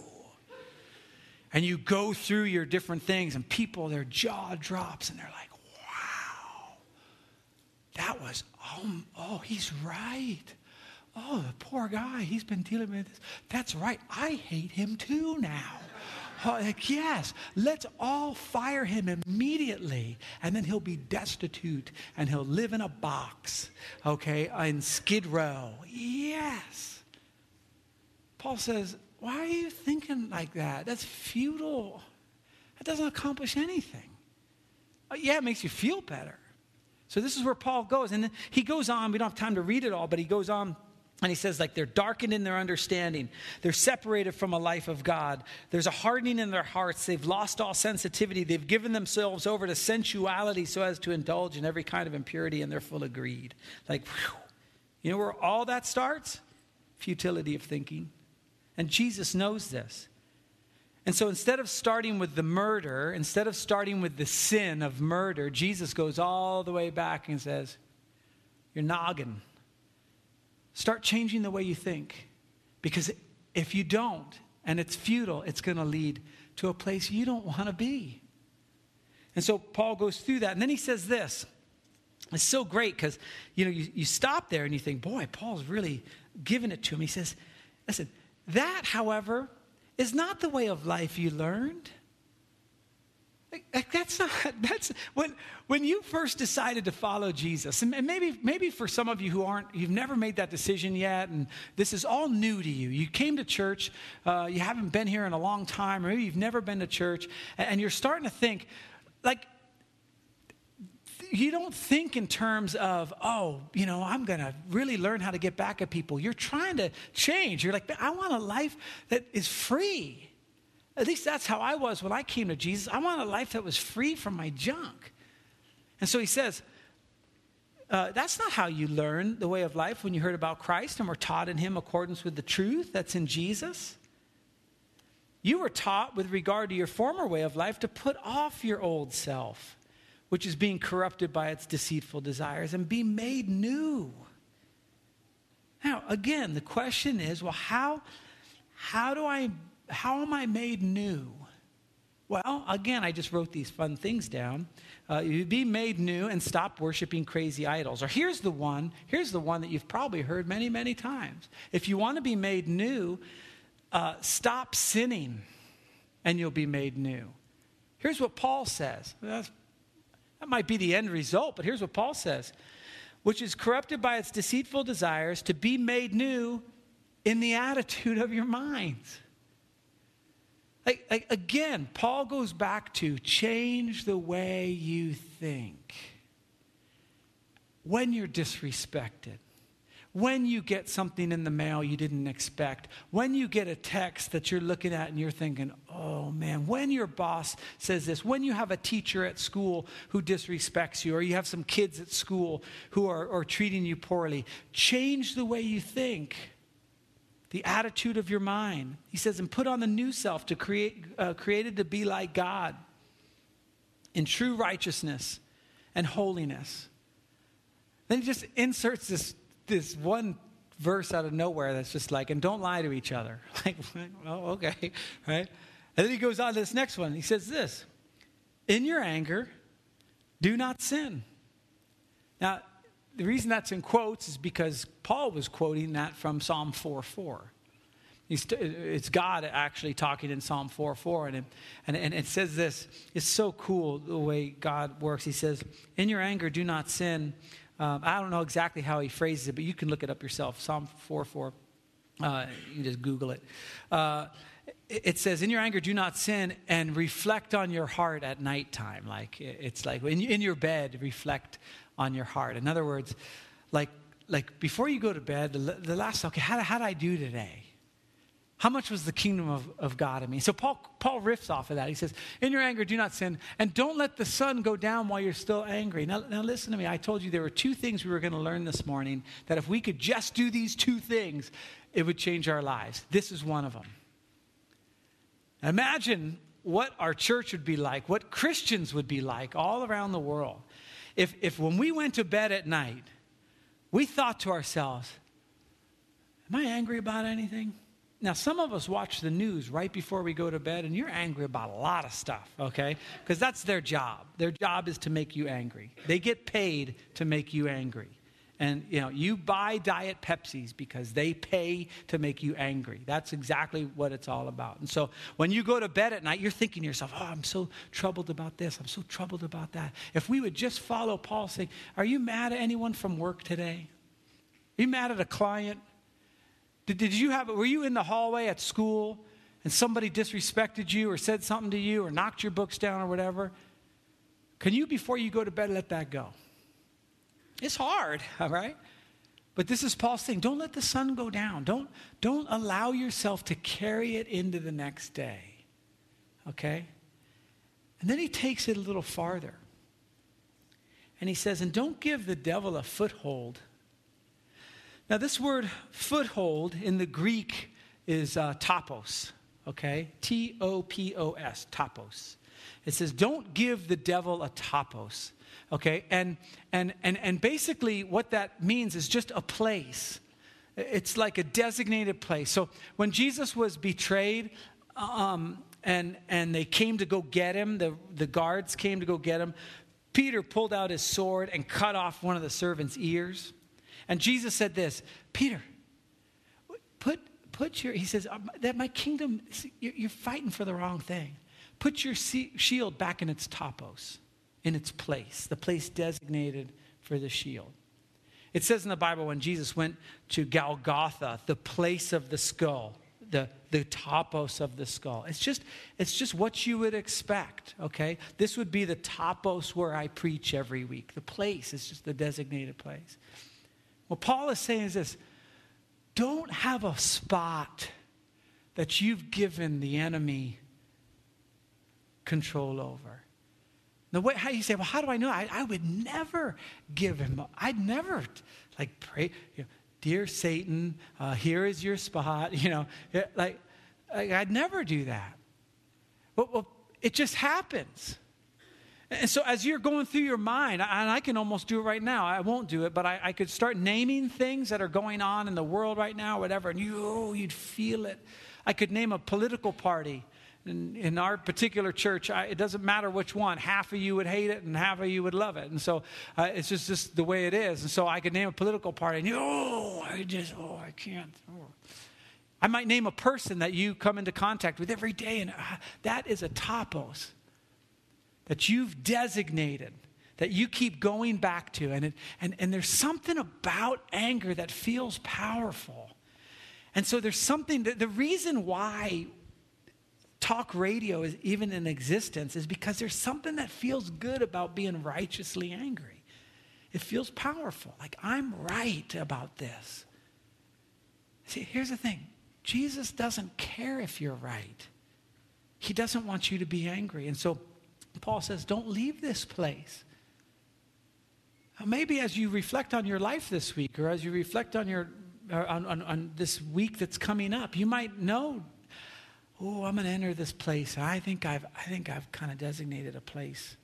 [1.52, 5.50] And you go through your different things, and people, their jaw drops, and they're like,
[5.52, 6.76] Wow,
[7.96, 10.44] that was, oh, oh he's right.
[11.16, 13.20] Oh, the poor guy, he's been dealing with this.
[13.48, 13.98] That's right.
[14.10, 15.80] I hate him too now.
[16.46, 22.72] Like, yes, let's all fire him immediately, and then he'll be destitute and he'll live
[22.72, 23.70] in a box,
[24.04, 25.70] okay, in Skid Row.
[25.86, 27.02] Yes.
[28.38, 30.86] Paul says, Why are you thinking like that?
[30.86, 32.02] That's futile.
[32.78, 34.10] That doesn't accomplish anything.
[35.10, 36.38] Uh, yeah, it makes you feel better.
[37.08, 38.12] So this is where Paul goes.
[38.12, 40.50] And he goes on, we don't have time to read it all, but he goes
[40.50, 40.76] on
[41.22, 43.30] and he says, like, they're darkened in their understanding.
[43.62, 45.42] They're separated from a life of God.
[45.70, 47.06] There's a hardening in their hearts.
[47.06, 48.44] They've lost all sensitivity.
[48.44, 52.60] They've given themselves over to sensuality so as to indulge in every kind of impurity,
[52.60, 53.54] and they're full of greed.
[53.88, 54.36] Like, whew.
[55.00, 56.40] you know where all that starts?
[56.98, 58.10] Futility of thinking.
[58.76, 60.08] And Jesus knows this.
[61.06, 65.00] And so instead of starting with the murder, instead of starting with the sin of
[65.00, 67.78] murder, Jesus goes all the way back and says,
[68.74, 69.40] You're noggin
[70.76, 72.28] Start changing the way you think.
[72.82, 73.10] Because
[73.54, 74.28] if you don't,
[74.62, 76.20] and it's futile, it's going to lead
[76.56, 78.20] to a place you don't want to be.
[79.34, 80.52] And so Paul goes through that.
[80.52, 81.46] And then he says this.
[82.30, 83.18] It's so great because,
[83.54, 86.04] you know, you, you stop there and you think, boy, Paul's really
[86.44, 87.00] giving it to him.
[87.00, 87.36] He says,
[87.88, 88.10] listen,
[88.48, 89.48] that, however,
[89.96, 91.88] is not the way of life you learned.
[93.92, 94.30] That's not,
[94.60, 95.34] that's, when,
[95.66, 99.44] when you first decided to follow Jesus, and maybe, maybe for some of you who
[99.44, 102.88] aren't, you've never made that decision yet, and this is all new to you.
[102.88, 103.92] You came to church,
[104.24, 106.86] uh, you haven't been here in a long time, or maybe you've never been to
[106.86, 107.28] church,
[107.58, 108.66] and you're starting to think,
[109.22, 109.46] like,
[111.32, 115.32] you don't think in terms of, oh, you know, I'm going to really learn how
[115.32, 116.20] to get back at people.
[116.20, 117.64] You're trying to change.
[117.64, 118.76] You're like, I want a life
[119.08, 120.25] that is free.
[120.96, 122.92] At least that's how I was when I came to Jesus.
[122.92, 125.12] I wanted a life that was free from my junk.
[126.00, 126.62] And so he says,
[127.88, 130.98] uh, that's not how you learn the way of life when you heard about Christ
[130.98, 133.96] and were taught in Him accordance with the truth that's in Jesus.
[135.42, 138.80] You were taught with regard to your former way of life to put off your
[138.80, 139.76] old self,
[140.30, 144.12] which is being corrupted by its deceitful desires, and be made new.
[145.84, 148.02] Now, again, the question is well, how,
[148.74, 149.50] how do I
[149.88, 151.32] how am I made new?
[152.28, 154.66] Well, again, I just wrote these fun things down.
[155.08, 158.02] Uh, you be made new and stop worshiping crazy idols.
[158.02, 161.48] Or here's the one, here's the one that you've probably heard many, many times.
[161.70, 163.18] If you want to be made new,
[163.92, 165.42] uh, stop sinning
[166.24, 167.28] and you'll be made new.
[167.98, 169.14] Here's what Paul says.
[169.22, 169.50] That's,
[170.40, 172.52] that might be the end result, but here's what Paul says
[173.22, 176.62] which is corrupted by its deceitful desires to be made new
[177.24, 179.18] in the attitude of your minds.
[180.86, 185.94] Again, Paul goes back to change the way you think.
[187.82, 189.38] When you're disrespected,
[190.12, 194.32] when you get something in the mail you didn't expect, when you get a text
[194.32, 198.42] that you're looking at and you're thinking, oh man, when your boss says this, when
[198.42, 202.10] you have a teacher at school who disrespects you, or you have some kids at
[202.10, 206.36] school who are, are treating you poorly, change the way you think
[207.50, 208.96] the attitude of your mind.
[209.08, 212.34] He says, and put on the new self to create, uh, created to be like
[212.34, 212.74] God
[214.14, 215.40] in true righteousness
[215.94, 216.88] and holiness.
[218.08, 219.34] Then he just inserts this,
[219.66, 220.36] this one
[220.78, 223.40] verse out of nowhere that's just like, and don't lie to each other.
[223.64, 223.76] Like,
[224.24, 224.92] well, okay,
[225.26, 225.48] right?
[225.96, 227.14] And then he goes on to this next one.
[227.14, 227.84] He says this
[228.68, 229.48] In your anger,
[230.40, 231.24] do not sin.
[232.40, 232.60] Now,
[233.16, 237.52] the reason that's in quotes is because Paul was quoting that from Psalm 4 4.
[238.28, 241.28] it's God actually talking in Psalm 4 4.
[241.28, 241.44] And,
[241.86, 245.24] and, and it says this it's so cool the way God works.
[245.24, 245.62] He says,
[245.96, 247.32] In your anger, do not sin.
[247.78, 250.22] Um, I don't know exactly how he phrases it, but you can look it up
[250.22, 250.60] yourself.
[250.60, 251.52] Psalm 4 4.
[252.22, 253.42] Uh, you just Google it.
[253.90, 254.26] Uh,
[254.88, 259.06] it says, In your anger, do not sin, and reflect on your heart at nighttime.
[259.06, 261.58] Like, it's like in, in your bed, reflect
[261.98, 262.56] on your heart.
[262.56, 263.14] In other words,
[263.72, 263.90] like,
[264.28, 267.62] like before you go to bed, the, last, okay, how, how did I do today?
[268.58, 270.40] How much was the kingdom of, of God in me?
[270.40, 271.88] So Paul, Paul riffs off of that.
[271.88, 275.08] He says, In your anger, do not sin, and don't let the sun go down
[275.08, 276.06] while you're still angry.
[276.06, 276.86] Now, now listen to me.
[276.86, 279.58] I told you there were two things we were going to learn this morning that
[279.58, 281.50] if we could just do these two things,
[281.92, 283.04] it would change our lives.
[283.10, 283.84] This is one of them.
[285.62, 290.18] Imagine what our church would be like, what Christians would be like all around the
[290.18, 290.62] world.
[291.16, 293.04] If, if when we went to bed at night,
[293.90, 295.10] we thought to ourselves,
[296.48, 297.74] Am I angry about anything?
[298.20, 301.10] Now, some of us watch the news right before we go to bed, and you're
[301.10, 302.96] angry about a lot of stuff, okay?
[303.22, 304.26] Because that's their job.
[304.38, 305.90] Their job is to make you angry.
[306.06, 308.15] They get paid to make you angry.
[308.58, 313.02] And you know, you buy diet Pepsis because they pay to make you angry.
[313.04, 314.80] That's exactly what it's all about.
[314.80, 317.44] And so when you go to bed at night, you're thinking to yourself, "Oh, I'm
[317.44, 318.78] so troubled about this.
[318.80, 322.52] I'm so troubled about that." If we would just follow Paul saying, "Are you mad
[322.52, 323.88] at anyone from work today?
[324.78, 325.80] Are you mad at a client?
[326.86, 329.18] Did, did you have, were you in the hallway at school
[329.64, 333.06] and somebody disrespected you or said something to you or knocked your books down or
[333.06, 333.52] whatever?
[334.58, 336.28] Can you, before you go to bed, let that go?
[337.62, 338.76] It's hard, all right?
[339.54, 341.64] But this is Paul saying, don't let the sun go down.
[341.64, 341.88] Don't,
[342.20, 345.40] don't allow yourself to carry it into the next day.
[346.46, 346.84] Okay?
[348.00, 349.54] And then he takes it a little farther.
[351.20, 353.60] And he says, and don't give the devil a foothold
[355.08, 357.70] now, this word foothold in the Greek
[358.08, 359.30] is uh, topos,
[359.66, 360.10] okay?
[360.20, 362.36] T O P O S, topos.
[362.84, 365.30] It says, don't give the devil a topos,
[365.72, 366.04] okay?
[366.10, 366.36] And,
[366.72, 370.20] and, and, and basically, what that means is just a place.
[370.76, 372.50] It's like a designated place.
[372.50, 374.50] So when Jesus was betrayed,
[374.96, 379.18] um, and, and they came to go get him, the, the guards came to go
[379.18, 379.54] get him,
[380.12, 383.52] Peter pulled out his sword and cut off one of the servants' ears.
[384.08, 385.02] And Jesus said this
[385.32, 385.62] Peter,
[386.98, 387.20] put,
[387.52, 389.42] put your, he says, um, that my kingdom,
[389.80, 391.36] you're fighting for the wrong thing.
[391.78, 394.18] Put your shield back in its topos,
[394.66, 397.72] in its place, the place designated for the shield.
[398.52, 399.94] It says in the Bible when Jesus went
[400.30, 402.98] to Golgotha, the place of the skull,
[403.30, 405.24] the, the topos of the skull.
[405.28, 405.62] It's just,
[405.98, 408.18] it's just what you would expect, okay?
[408.38, 411.14] This would be the topos where I preach every week.
[411.14, 413.18] The place is just the designated place.
[414.08, 415.16] What Paul is saying is this
[416.16, 417.88] don't have a spot
[418.74, 420.58] that you've given the enemy
[422.24, 423.25] control over.
[424.12, 425.28] The way how you say, well, how do I know?
[425.28, 426.56] I, I would never
[426.94, 427.42] give him.
[427.58, 428.22] I'd never
[428.78, 429.30] like pray.
[429.56, 429.68] You know,
[430.00, 432.52] Dear Satan, uh, here is your spot.
[432.62, 432.86] You know,
[433.34, 433.58] like,
[434.14, 435.36] like I'd never do that.
[436.36, 436.66] Well, well,
[437.02, 438.18] it just happens.
[439.10, 442.02] And so, as you're going through your mind, and I can almost do it right
[442.02, 445.22] now, I won't do it, but I, I could start naming things that are going
[445.22, 448.18] on in the world right now, whatever, and you, oh, you'd feel it.
[448.66, 450.24] I could name a political party.
[450.66, 453.56] In, in our particular church, I, it doesn't matter which one.
[453.56, 455.70] Half of you would hate it, and half of you would love it.
[455.70, 456.02] And so
[456.36, 457.82] uh, it's just, just the way it is.
[457.82, 460.90] And so I could name a political party, and you, oh, I just, oh, I
[460.90, 461.32] can't.
[461.48, 461.68] Oh.
[462.60, 465.76] I might name a person that you come into contact with every day, and uh,
[466.02, 467.28] that is a topos
[468.46, 469.92] that you've designated,
[470.38, 471.92] that you keep going back to.
[471.92, 476.10] And, it, and, and there's something about anger that feels powerful.
[476.92, 479.26] And so there's something, that, the reason why
[480.46, 485.02] talk radio is even in existence is because there's something that feels good about being
[485.02, 486.22] righteously angry.
[486.92, 490.04] It feels powerful, like I'm right about this.
[491.46, 492.28] See, here's the thing
[492.62, 494.86] Jesus doesn't care if you're right,
[495.80, 497.26] He doesn't want you to be angry.
[497.26, 497.58] And so
[498.20, 500.04] Paul says, don't leave this place.
[501.84, 505.10] Maybe as you reflect on your life this week, or as you reflect on your
[505.52, 508.64] uh, on, on, on this week that's coming up, you might know,
[509.60, 510.98] oh, I'm going to enter this place.
[510.98, 513.76] I think I've I think I've kind of designated a place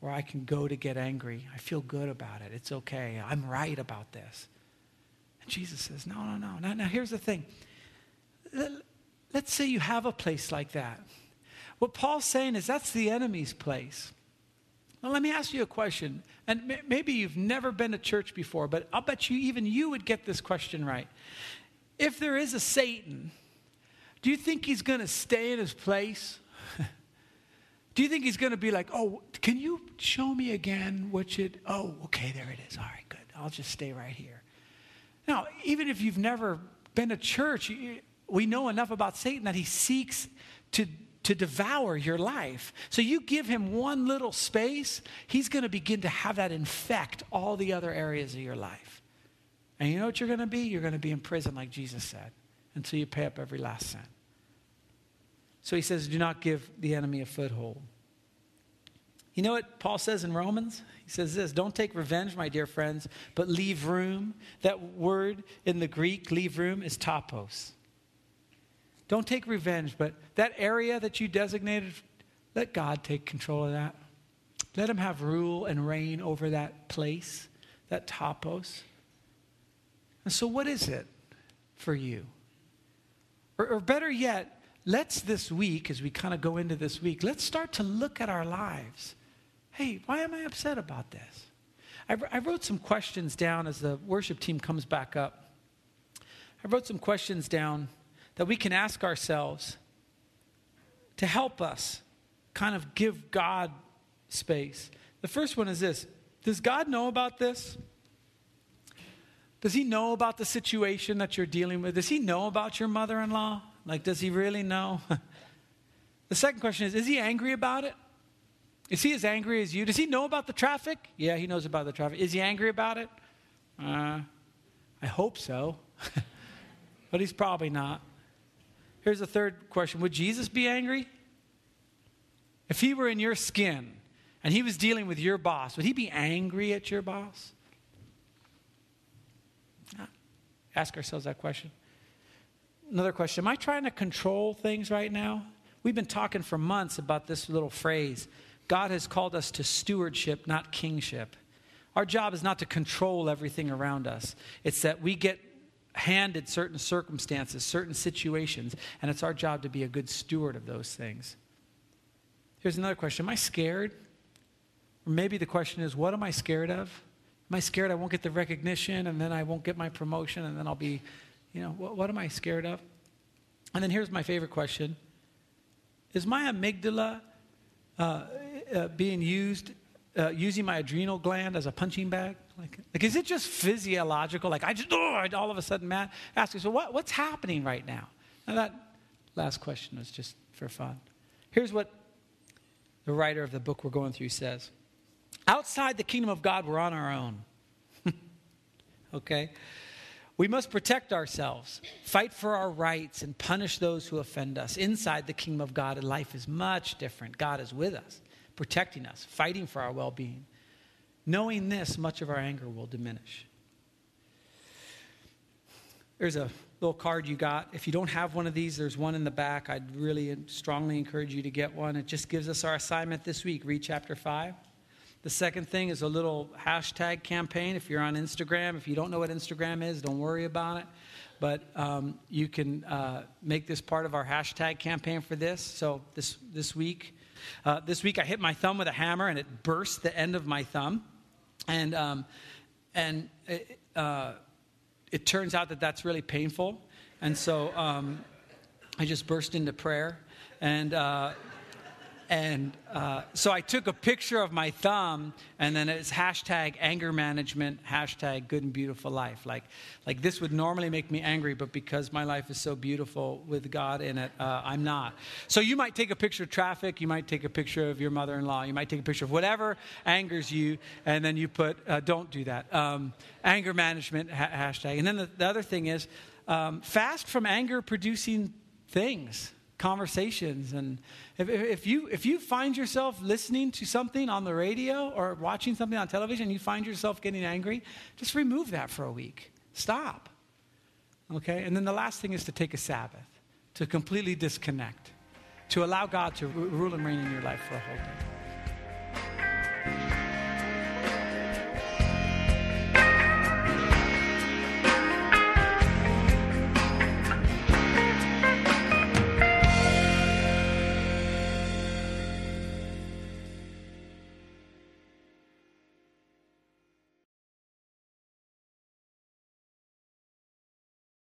[0.00, 1.46] where I can go to get angry.
[1.54, 2.52] I feel good about it.
[2.54, 3.22] It's okay.
[3.24, 4.48] I'm right about this.
[5.42, 6.58] And Jesus says, no, no, no.
[6.58, 7.44] Now, now here's the thing.
[9.32, 11.00] Let's say you have a place like that.
[11.78, 14.12] what Paul's saying is that's the enemy's place.
[15.02, 16.22] Now, let me ask you a question.
[16.46, 20.04] And maybe you've never been to church before, but I'll bet you even you would
[20.04, 21.08] get this question right.
[21.98, 23.30] If there is a Satan,
[24.22, 26.38] do you think he's going to stay in his place?
[27.94, 31.38] do you think he's going to be like, oh, can you show me again what
[31.38, 32.76] you, oh, okay, there it is.
[32.76, 33.20] All right, good.
[33.36, 34.42] I'll just stay right here.
[35.26, 36.58] Now, even if you've never
[36.94, 37.72] been to church,
[38.28, 40.28] we know enough about Satan that he seeks
[40.72, 40.86] to
[41.22, 42.72] to devour your life.
[42.88, 47.22] So you give him one little space, he's going to begin to have that infect
[47.30, 49.02] all the other areas of your life.
[49.78, 50.60] And you know what you're going to be?
[50.60, 52.32] You're going to be in prison, like Jesus said,
[52.80, 54.06] until you pay up every last cent.
[55.60, 57.82] So he says, do not give the enemy a foothold.
[59.34, 60.82] You know what Paul says in Romans?
[61.04, 64.34] He says this Don't take revenge, my dear friends, but leave room.
[64.62, 67.72] That word in the Greek, leave room, is topos.
[69.08, 71.92] Don't take revenge, but that area that you designated,
[72.54, 73.94] let God take control of that.
[74.76, 77.48] Let Him have rule and reign over that place,
[77.88, 78.82] that topos.
[80.24, 81.06] And so, what is it
[81.76, 82.26] for you?
[83.60, 87.22] Or, or better yet, let's this week, as we kind of go into this week,
[87.22, 89.14] let's start to look at our lives.
[89.72, 91.44] Hey, why am I upset about this?
[92.08, 95.50] I, I wrote some questions down as the worship team comes back up.
[96.64, 97.88] I wrote some questions down
[98.36, 99.76] that we can ask ourselves
[101.18, 102.00] to help us
[102.54, 103.70] kind of give God
[104.30, 104.90] space.
[105.20, 106.06] The first one is this
[106.44, 107.76] Does God know about this?
[109.60, 111.94] Does he know about the situation that you're dealing with?
[111.94, 113.62] Does he know about your mother in law?
[113.84, 115.00] Like, does he really know?
[116.28, 117.94] the second question is Is he angry about it?
[118.88, 119.84] Is he as angry as you?
[119.84, 120.98] Does he know about the traffic?
[121.16, 122.18] Yeah, he knows about the traffic.
[122.18, 123.08] Is he angry about it?
[123.80, 124.20] Uh,
[125.00, 125.76] I hope so.
[127.10, 128.02] but he's probably not.
[129.02, 131.08] Here's the third question Would Jesus be angry?
[132.68, 133.92] If he were in your skin
[134.44, 137.52] and he was dealing with your boss, would he be angry at your boss?
[140.80, 141.70] Ask ourselves that question.
[142.90, 145.44] Another question Am I trying to control things right now?
[145.82, 148.28] We've been talking for months about this little phrase
[148.66, 151.36] God has called us to stewardship, not kingship.
[151.94, 155.38] Our job is not to control everything around us, it's that we get
[155.92, 160.64] handed certain circumstances, certain situations, and it's our job to be a good steward of
[160.64, 161.36] those things.
[162.60, 163.92] Here's another question Am I scared?
[165.06, 166.90] Or maybe the question is, What am I scared of?
[167.50, 170.44] Am I scared I won't get the recognition and then I won't get my promotion
[170.44, 171.02] and then I'll be,
[171.52, 172.80] you know, what, what am I scared of?
[173.74, 174.96] And then here's my favorite question
[176.14, 177.20] Is my amygdala
[177.98, 178.22] uh,
[178.72, 179.72] uh, being used,
[180.16, 182.36] uh, using my adrenal gland as a punching bag?
[182.56, 184.48] Like, like, is it just physiological?
[184.48, 187.64] Like, I just, oh, all of a sudden, Matt ask you, so what, what's happening
[187.64, 188.08] right now?
[188.46, 188.74] Now, that
[189.34, 191.00] last question was just for fun.
[191.50, 191.90] Here's what
[193.06, 194.70] the writer of the book we're going through says
[195.46, 197.44] Outside the kingdom of God, we're on our own.
[199.14, 199.50] okay?
[200.36, 204.76] We must protect ourselves, fight for our rights, and punish those who offend us.
[204.76, 207.36] Inside the kingdom of God, life is much different.
[207.36, 208.20] God is with us,
[208.56, 210.46] protecting us, fighting for our well being.
[211.26, 213.44] Knowing this, much of our anger will diminish.
[216.18, 216.48] There's a
[216.80, 217.68] little card you got.
[217.72, 219.68] If you don't have one of these, there's one in the back.
[219.68, 221.96] I'd really strongly encourage you to get one.
[221.96, 224.54] It just gives us our assignment this week read chapter 5.
[225.22, 227.76] The second thing is a little hashtag campaign.
[227.76, 230.86] If you're on Instagram, if you don't know what Instagram is, don't worry about it.
[231.40, 235.60] But um, you can uh, make this part of our hashtag campaign for this.
[235.60, 237.14] So this, this week,
[237.66, 240.34] uh, this week I hit my thumb with a hammer and it burst the end
[240.34, 241.04] of my thumb.
[241.68, 242.24] And, um,
[242.94, 244.32] and it, uh,
[245.12, 246.80] it, turns out that that's really painful.
[247.20, 248.24] And so um,
[248.98, 250.18] I just burst into prayer.
[250.62, 251.32] And uh,
[252.30, 257.12] and uh, so I took a picture of my thumb, and then it's hashtag anger
[257.12, 259.44] management, hashtag good and beautiful life.
[259.44, 259.64] Like,
[260.06, 263.68] like this would normally make me angry, but because my life is so beautiful with
[263.68, 265.14] God in it, uh, I'm not.
[265.48, 268.12] So you might take a picture of traffic, you might take a picture of your
[268.12, 269.76] mother in law, you might take a picture of whatever
[270.06, 272.72] angers you, and then you put, uh, don't do that.
[272.72, 273.12] Um,
[273.42, 274.98] anger management ha- hashtag.
[274.98, 276.06] And then the, the other thing is
[276.46, 278.54] um, fast from anger producing
[278.86, 280.74] things conversations.
[280.74, 280.98] And
[281.38, 285.74] if, if, you, if you find yourself listening to something on the radio or watching
[285.74, 287.82] something on television, you find yourself getting angry,
[288.16, 289.50] just remove that for a week.
[289.72, 290.28] Stop.
[291.34, 291.64] Okay?
[291.64, 293.40] And then the last thing is to take a Sabbath,
[293.74, 295.12] to completely disconnect,
[295.70, 298.26] to allow God to rule and reign in your life for a whole day.